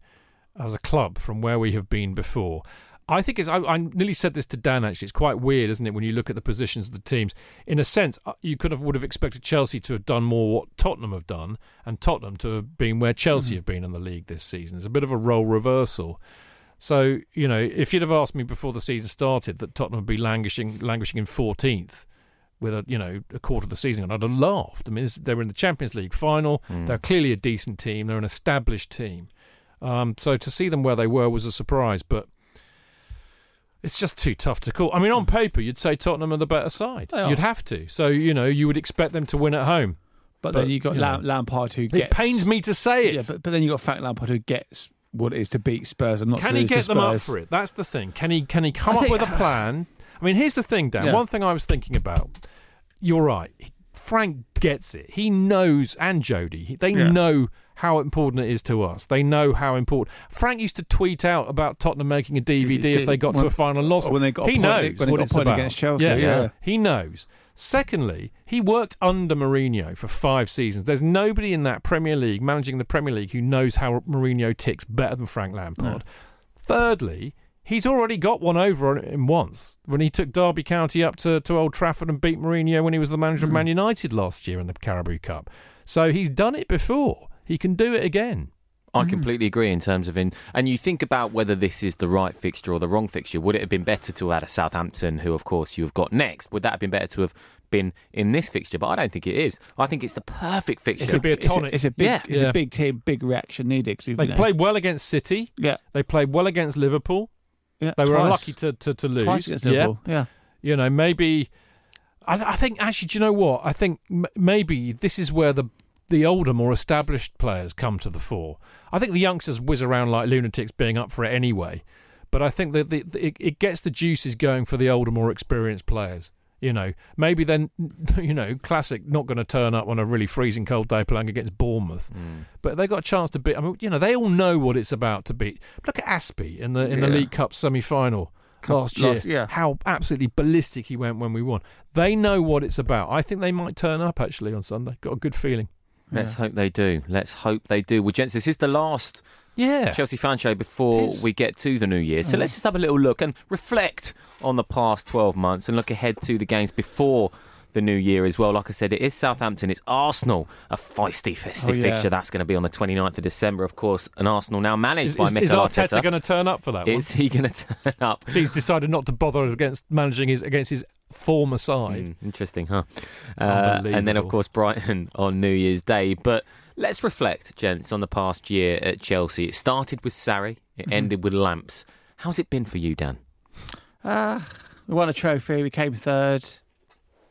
[0.59, 2.63] as a club from where we have been before.
[3.09, 3.47] I think it's.
[3.47, 4.83] I, I nearly said this to Dan.
[4.83, 7.33] Actually, it's quite weird, isn't it, when you look at the positions of the teams?
[7.65, 10.53] In a sense, uh, you could have would have expected Chelsea to have done more
[10.53, 13.99] what Tottenham have done, and Tottenham to have been where Chelsea have been in the
[13.99, 14.75] league this season.
[14.75, 16.19] It's a bit of a role reversal.
[16.79, 20.05] So you know, if you'd have asked me before the season started that Tottenham would
[20.05, 22.05] be languishing, languishing in fourteenth,
[22.59, 24.89] with a you know a quarter of the season, and I'd have laughed.
[24.89, 26.61] I mean, they're in the Champions League final.
[26.85, 28.07] They're clearly a decent team.
[28.07, 29.29] They're an established team.
[29.81, 32.27] Um, so to see them where they were was a surprise, but
[33.83, 34.91] it's just too tough to call.
[34.93, 37.11] I mean, on paper, you'd say Tottenham are the better side.
[37.13, 37.87] You'd have to.
[37.87, 39.97] So you know, you would expect them to win at home.
[40.41, 43.07] But, But, then you got you know, Lampard who Gets, It pains me to say
[43.07, 43.15] it.
[43.15, 45.87] Yeah, but, but then you got Frank Lampard who gets what it is to beat
[45.87, 47.49] Spurs and not Can to he get them up for it?
[47.49, 48.11] That's the thing.
[48.11, 48.41] Can he?
[48.43, 49.87] Can he come I up think- with a plan?
[50.19, 51.05] I mean, here's the thing, Dan.
[51.05, 51.13] Yeah.
[51.13, 52.29] One thing I was thinking about.
[52.99, 53.51] You're right.
[53.93, 55.11] Frank gets it.
[55.11, 57.11] He knows, and Jody, they Yeah.
[57.11, 59.05] know how important it is to us.
[59.05, 60.15] They know how important.
[60.29, 63.49] Frank used to tweet out about Tottenham making a DVD if they got to a
[63.51, 64.09] final loss.
[64.09, 65.59] when they got a he point- knows when they what got it's point about.
[65.59, 66.49] against Chelsea, Yeah, yeah.
[66.61, 67.27] he knows.
[67.59, 70.85] Secondly, he worked under Mourinho for five seasons.
[70.85, 74.83] There's nobody in that Premier League managing the Premier League who knows how Mourinho ticks
[74.83, 76.03] better than Frank Lampard.
[76.55, 81.15] Thirdly, he's already got one over on him once when he took Derby County up
[81.17, 83.55] to, to Old Trafford and beat Mourinho when he was the manager of mm.
[83.55, 85.49] Man United last year in the Carabao Cup.
[85.85, 87.27] So he's done it before.
[87.47, 88.51] He can do it again.
[88.93, 89.09] I Mm.
[89.09, 92.35] completely agree in terms of in, and you think about whether this is the right
[92.35, 93.39] fixture or the wrong fixture.
[93.39, 95.93] Would it have been better to have had a Southampton, who of course you have
[95.93, 96.51] got next?
[96.51, 97.33] Would that have been better to have
[97.69, 98.79] been in this fixture?
[98.79, 99.59] But I don't think it is.
[99.77, 101.03] I think it's the perfect fixture.
[101.03, 101.73] It's a bit It's a, tonic.
[101.73, 102.21] it's a big, Yeah.
[102.27, 102.49] it's Yeah.
[102.49, 103.97] a big team, big reaction needed.
[103.99, 105.51] 'cause we've, They you know, played well against City.
[105.57, 107.29] yeah, They played well against Liverpool.
[107.81, 107.93] yeah.
[107.97, 108.23] They were twice.
[108.23, 109.23] unlucky to, to, to lose.
[109.25, 109.71] twice against Yeah.
[109.71, 109.99] Liverpool.
[110.07, 110.25] Yeah,
[110.61, 111.49] you know, maybe.
[112.25, 113.61] I, I think actually, do you know what?
[113.63, 115.65] I think m- maybe this is where the
[116.09, 118.57] the older, more established players come to the fore.
[118.91, 121.83] I think the youngsters whiz around like lunatics, being up for it anyway.
[122.31, 125.11] But I think that the, the, it, it gets the juices going for the older,
[125.11, 126.31] more experienced players.
[126.59, 127.69] You know, maybe then,
[128.17, 131.29] you know, classic not going to turn up on a really freezing cold day playing
[131.29, 132.45] against Bournemouth, mm.
[132.63, 133.55] but they got a chance to beat.
[133.55, 135.59] I mean, you know, they all know what it's about to beat.
[135.85, 138.33] Look at Azpi in the in the League Cup semi final
[138.67, 139.13] last year.
[139.13, 139.45] last- yeah.
[139.47, 141.61] How absolutely ballistic he went when we won.
[141.93, 143.11] They know what it's about.
[143.11, 144.97] I think they might turn up actually on Sunday.
[145.01, 145.69] Got a good feeling.
[146.11, 147.01] Let's hope they do.
[147.07, 148.01] Let's hope they do.
[148.01, 149.21] Well, gents, this is the last
[149.55, 149.91] Yeah.
[149.91, 152.23] Chelsea fan show before we get to the new year.
[152.23, 152.39] So Mhm.
[152.41, 155.89] let's just have a little look and reflect on the past 12 months and look
[155.91, 157.31] ahead to the games before
[157.77, 158.51] the new year as well.
[158.51, 161.83] Like I said, it is Southampton, it's Arsenal, a feisty, festive Oh, yeah.
[161.93, 162.09] fixture.
[162.09, 164.09] That's going to be on the 29th of December, of course.
[164.17, 166.03] And Arsenal now managed Is, by is, Mikel is Arteta Arteta.
[166.03, 168.25] going to turn up for that Is he going to turn up?
[168.27, 172.05] So he's decided not to bother against managing his against his former side.
[172.07, 172.83] Mm, interesting, huh?
[173.37, 176.15] Uh, and then, of course, Brighton on New Year's Day.
[176.15, 176.43] But
[176.75, 179.45] let's reflect, gents, on the past year at Chelsea.
[179.45, 180.93] It started with Sarri, it Mm-hmm.
[180.93, 181.85] ended with Lamps.
[182.17, 183.19] How's it been for you, Dan?
[184.03, 184.41] Uh,
[184.87, 185.63] we won a trophy.
[185.63, 186.43] We came third.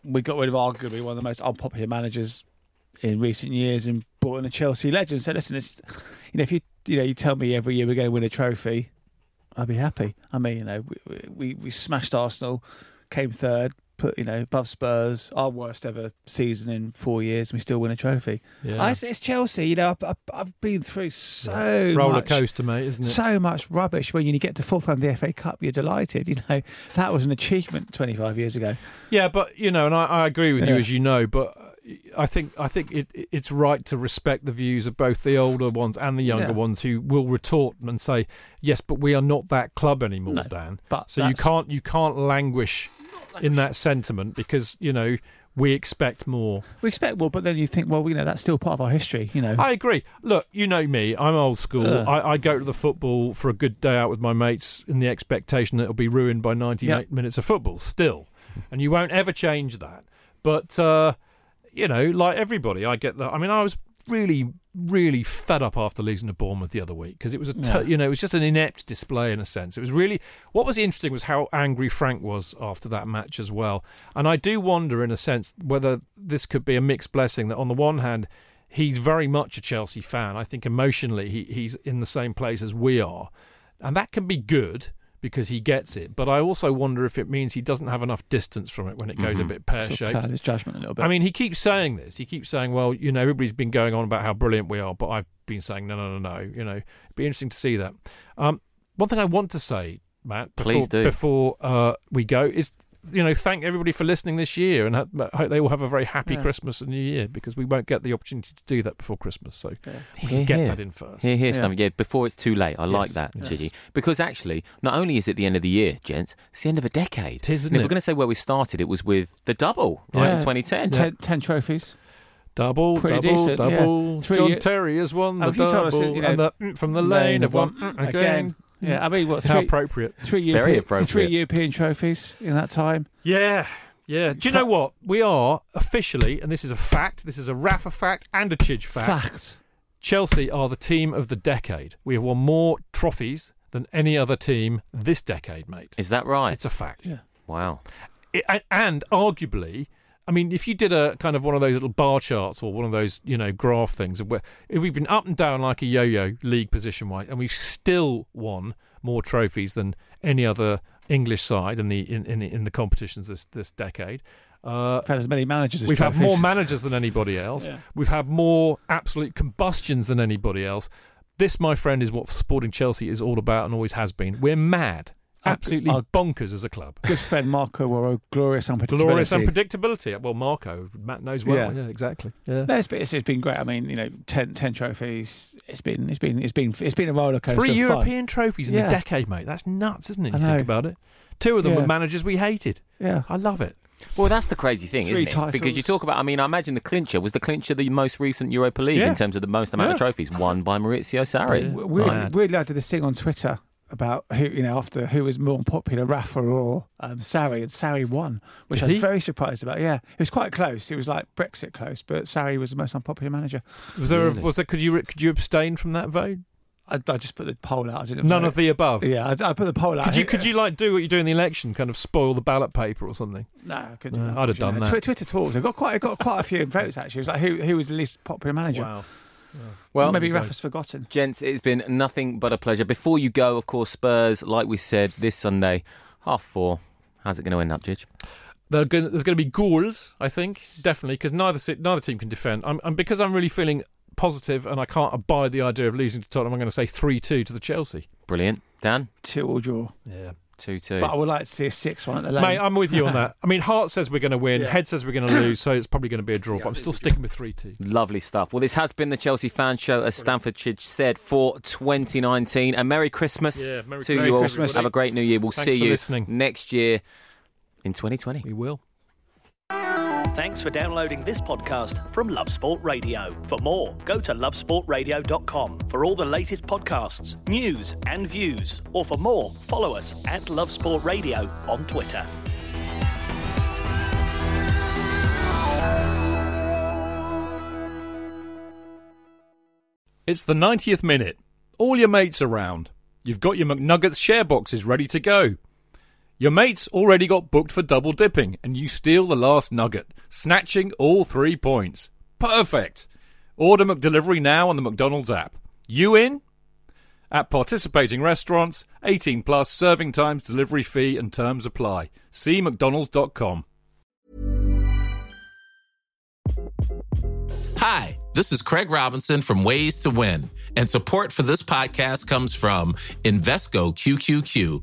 [0.07, 2.45] We got rid of arguably one of the most unpopular managers
[3.01, 5.23] in recent years and brought in a Chelsea legend.
[5.23, 5.81] So listen, it's,
[6.33, 8.23] you know, if you you know you tell me every year we're going to win
[8.23, 8.91] a trophy,
[9.57, 10.15] I'd be happy.
[10.33, 12.63] I mean, you know, we we, we smashed Arsenal,
[13.11, 17.51] came third, put you know above Spurs, our worst ever season in four years.
[17.51, 18.43] and We still win a trophy.
[18.63, 18.83] Yeah.
[18.83, 19.69] I, it's Chelsea.
[19.69, 23.09] You know, I've, I've, I've been through so Roller much coaster, mate, isn't it?
[23.09, 24.13] so much rubbish.
[24.13, 26.29] When you get to fourth round of the FA Cup, you're delighted.
[26.29, 26.63] You know
[26.95, 28.77] that was an achievement 25 years ago.
[29.11, 31.57] Yeah, but you know, and I, I agree with you as you know, but
[32.19, 35.69] I think I think it, it's right to respect the views of both the older
[35.69, 36.51] ones and the younger Yeah.
[36.53, 38.27] ones who will retort and say,
[38.61, 41.81] "Yes, but we are not that club anymore, No, Dan." but so you can't you
[41.81, 42.91] can't languish
[43.43, 45.17] in that sentiment because you know
[45.55, 46.63] we expect more.
[46.83, 48.91] We expect more, but then you think, well, you know, that's still part of our
[48.91, 49.31] history.
[49.33, 50.05] You know, I agree.
[50.23, 51.17] Look, you know me.
[51.17, 51.87] I'm old school.
[51.87, 52.05] Uh.
[52.05, 54.99] I, I go to the football for a good day out with my mates in
[54.99, 57.11] the expectation that it'll be ruined by 98 Yep.
[57.11, 58.27] minutes of football still.
[58.71, 60.05] and you won't ever change that.
[60.43, 61.15] But, uh,
[61.73, 63.33] you know, like everybody, I get that.
[63.33, 63.79] I mean, I was
[64.09, 67.55] really, really fed up after losing to Bournemouth the other week because it was a,
[67.55, 67.81] t- Yeah.
[67.81, 69.77] you know, it was just an inept display in a sense.
[69.77, 70.21] It was really
[70.53, 73.85] what was interesting was how angry Frank was after that match as well.
[74.15, 77.49] And I do wonder, in a sense, whether this could be a mixed blessing.
[77.49, 78.29] That on the one hand,
[78.69, 80.37] he's very much a Chelsea fan.
[80.37, 83.31] I think emotionally, he, he's in the same place as we are,
[83.81, 84.89] and that can be good
[85.29, 86.15] because he gets it.
[86.15, 89.11] But I also wonder if it means he doesn't have enough distance from it when
[89.11, 89.49] it goes a Mhm.
[89.49, 90.31] bit pear sort of shaped.
[90.31, 91.03] his judgment a little bit.
[91.05, 92.17] I mean, he keeps saying this.
[92.17, 94.95] He keeps saying, "Well, you know, everybody's been going on about how brilliant we are,"
[94.95, 97.77] but I've been saying, "No, no, no, no." You know, it'd be interesting to see
[97.77, 97.93] that.
[98.39, 98.61] Um,
[98.95, 101.03] one thing I want to say, Matt, before, Please do.
[101.03, 102.71] before uh, we go, is
[103.13, 105.83] you know, thank everybody for listening this year, and ha- I hope they all have
[105.83, 106.43] a very happy Yeah.
[106.43, 109.55] Christmas and New Year because we won't get the opportunity to do that before Christmas.
[109.57, 109.73] So
[110.23, 110.69] we Hear, get hear.
[110.69, 111.23] that in first.
[111.23, 111.63] Here, here's Yeah.
[111.63, 111.79] something.
[111.79, 112.77] Yeah, before it's too late.
[112.79, 113.49] I like that, yes.
[113.49, 113.73] Gigi.
[113.95, 116.79] Because actually, not only is it the end of the year, gents, it's the end
[116.79, 117.37] of a decade.
[117.43, 117.85] It is, isn't and if it?
[117.85, 120.33] we're going to say where we started, it was with the double, right, Yeah.
[120.35, 120.91] in 2010.
[120.91, 121.95] ten, ten trophies.
[122.55, 123.77] Double, Pretty double, decent, yeah.
[123.79, 124.21] double.
[124.23, 126.39] Three John year- Terry has won the Have you told us double, you know, and
[126.39, 128.55] the mm, from the lane of one mm, again.
[128.81, 130.15] Yeah, I mean, what How three, appropriate.
[130.19, 131.09] three, Very Europe- appropriate.
[131.09, 133.07] three European trophies in that time.
[133.23, 133.67] Yeah,
[134.07, 134.35] Yeah.
[134.35, 134.93] Do you know what?
[135.05, 138.57] We are officially, and this is a fact, this is a Rafa fact and a
[138.57, 139.09] Chidge fact.
[139.29, 139.57] Fact.
[140.01, 141.97] Chelsea are the team of the decade.
[142.05, 145.95] We have won more trophies than any other team this decade, mate.
[145.99, 146.53] Is that right?
[146.53, 147.07] It's a fact.
[147.07, 147.19] Yeah.
[147.49, 147.81] wow.
[148.33, 149.87] It, and, and arguably,
[150.29, 152.73] I mean, if you did a kind of one of those little bar charts or
[152.73, 155.83] one of those, you know, graph things, where if we've been up and down like
[155.83, 161.43] a yo-yo league position wise, and we've still won more trophies than any other English
[161.43, 164.23] side in the in in the, in the competitions this this decade.
[164.65, 167.69] Uh, We've had as many managers as We've had more managers than anybody else.
[167.69, 167.79] Yeah.
[167.95, 170.89] We've had more absolute combustions than anybody else.
[171.39, 174.41] This, my friend, is what Sporting Chelsea is all about and always has been.
[174.41, 175.13] We're mad,
[175.47, 176.99] absolutely our- bonkers as a club.
[177.03, 178.99] Good friend Marco were glorious unpredictability.
[178.99, 180.21] Glorious unpredictability.
[180.21, 181.73] Well, Marco, Matt knows well.
[181.75, 181.83] Yeah.
[181.83, 182.33] Yeah, exactly.
[182.47, 182.65] Yeah.
[182.67, 183.59] No, it's been, it's, it's been great.
[183.59, 185.57] I mean, you know, 10, 10 trophies.
[185.67, 187.61] It's been it's been it's been it's been a roller coaster.
[187.61, 187.97] Three of fun.
[187.97, 188.87] European trophies in Yeah.
[188.89, 189.47] a decade, mate.
[189.47, 190.33] That's nuts, isn't it?
[190.35, 190.97] You think about it.
[191.39, 191.81] Two of them Yeah.
[191.81, 192.81] were managers we hated.
[192.99, 193.23] Yeah.
[193.29, 193.77] I love it.
[194.15, 195.31] Well, that's the crazy thing, Three isn't it?
[195.31, 195.53] titles.
[195.53, 198.21] Because you talk about, I mean, I imagine the clincher was the clincher the most
[198.21, 199.09] recent Europa League Yeah.
[199.09, 201.63] in terms of the most amount of trophies won by Maurizio Sarri.
[201.63, 201.69] Yeah.
[201.71, 202.35] We- Weirdly, Mad.
[202.35, 203.59] weirdly, I did this thing on Twitter
[203.91, 208.09] about who you know after who was more popular, Rafa or um, Sarri, and Sarri
[208.09, 209.01] won, which Did I was he?
[209.01, 209.81] very surprised about.
[209.81, 210.91] Yeah, it was quite close.
[210.91, 213.63] It was like Brexit close, but Sarri was the most unpopular manager.
[213.99, 214.21] Was there?
[214.29, 214.41] Really?
[214.41, 214.65] A, was there?
[214.65, 215.01] Could you?
[215.03, 216.39] Could you abstain from that vote?
[216.89, 218.03] I, I just put the poll out.
[218.03, 218.27] I didn't.
[218.29, 218.49] None vote.
[218.49, 219.03] of the above.
[219.03, 220.05] Yeah, I, I put the poll out.
[220.05, 220.25] Could you?
[220.25, 221.75] Could you like do what you do in the election?
[221.75, 223.47] Kind of spoil the ballot paper or something?
[223.65, 224.21] No, I couldn't.
[224.21, 224.81] No, do that, I'd have done unfortunately.
[224.85, 224.91] that.
[224.91, 225.57] Twi- Twitter talks.
[225.57, 225.95] I got quite.
[225.95, 227.19] I got quite a few votes actually.
[227.19, 228.83] It was like who who was the least popular manager.
[228.83, 229.05] Wow.
[229.93, 230.41] Well, maybe there.
[230.41, 231.07] Rafa's forgotten.
[231.11, 232.85] Gents, it's been nothing but a pleasure.
[232.85, 235.85] Before you go, of course, Spurs, like we said, this Sunday,
[236.21, 236.81] half four.
[237.25, 238.05] How's it going to end up, Chidge?
[238.69, 242.65] There's going to be goals, I think, definitely, because neither neither team can defend.
[242.67, 243.85] I'm, I'm because I'm really feeling
[244.17, 246.53] positive, and I can't abide the idea of losing to Tottenham.
[246.53, 248.09] I'm going to say three two to the Chelsea.
[248.27, 248.63] Brilliant.
[248.81, 249.09] Dan?
[249.23, 249.91] Two or draw.
[250.05, 251.01] Yeah, 2 2.
[251.01, 252.43] But I would like to see a six one at the lane.
[252.43, 253.37] mate, I'm with you on that.
[253.43, 254.69] I mean, heart says we're going to win, Yeah.
[254.69, 256.59] head says we're going to lose, so it's probably going to be a draw.
[256.59, 257.75] but I'm still sticking with three two.
[257.81, 258.53] Lovely stuff.
[258.53, 262.75] Well, this has been the Chelsea Fan Show, as Stamford Chidge said, for 2019.
[262.75, 264.41] And Merry Christmas Yeah, Merry to Merry you all.
[264.41, 264.75] Christmas.
[264.75, 265.41] Have a great new year.
[265.41, 266.25] We'll Thanks see you listening.
[266.29, 267.01] next year
[267.85, 268.43] in 2020.
[268.45, 268.81] We will.
[270.37, 273.35] Thanks for downloading this podcast from Love Sport Radio.
[273.49, 278.83] For more, go to lovesportradio.com for all the latest podcasts, news, and views.
[278.93, 282.27] Or for more, follow us at Love Sport Radio on Twitter.
[290.27, 291.39] It's the 90th minute.
[291.79, 292.91] All your mates around.
[293.25, 295.57] You've got your McNuggets share boxes ready to go.
[296.39, 300.93] Your mates already got booked for double dipping, and you steal the last nugget, snatching
[300.99, 302.11] all three points.
[302.39, 303.07] Perfect!
[303.57, 305.57] Order McDelivery now on the McDonald's app.
[305.89, 306.43] You in?
[307.33, 312.11] At participating restaurants, 18 plus serving times, delivery fee, and terms apply.
[312.31, 313.65] See McDonald's.com.
[317.79, 322.55] Hi, this is Craig Robinson from Ways to Win, and support for this podcast comes
[322.55, 322.93] from
[323.25, 324.83] Invesco QQQ,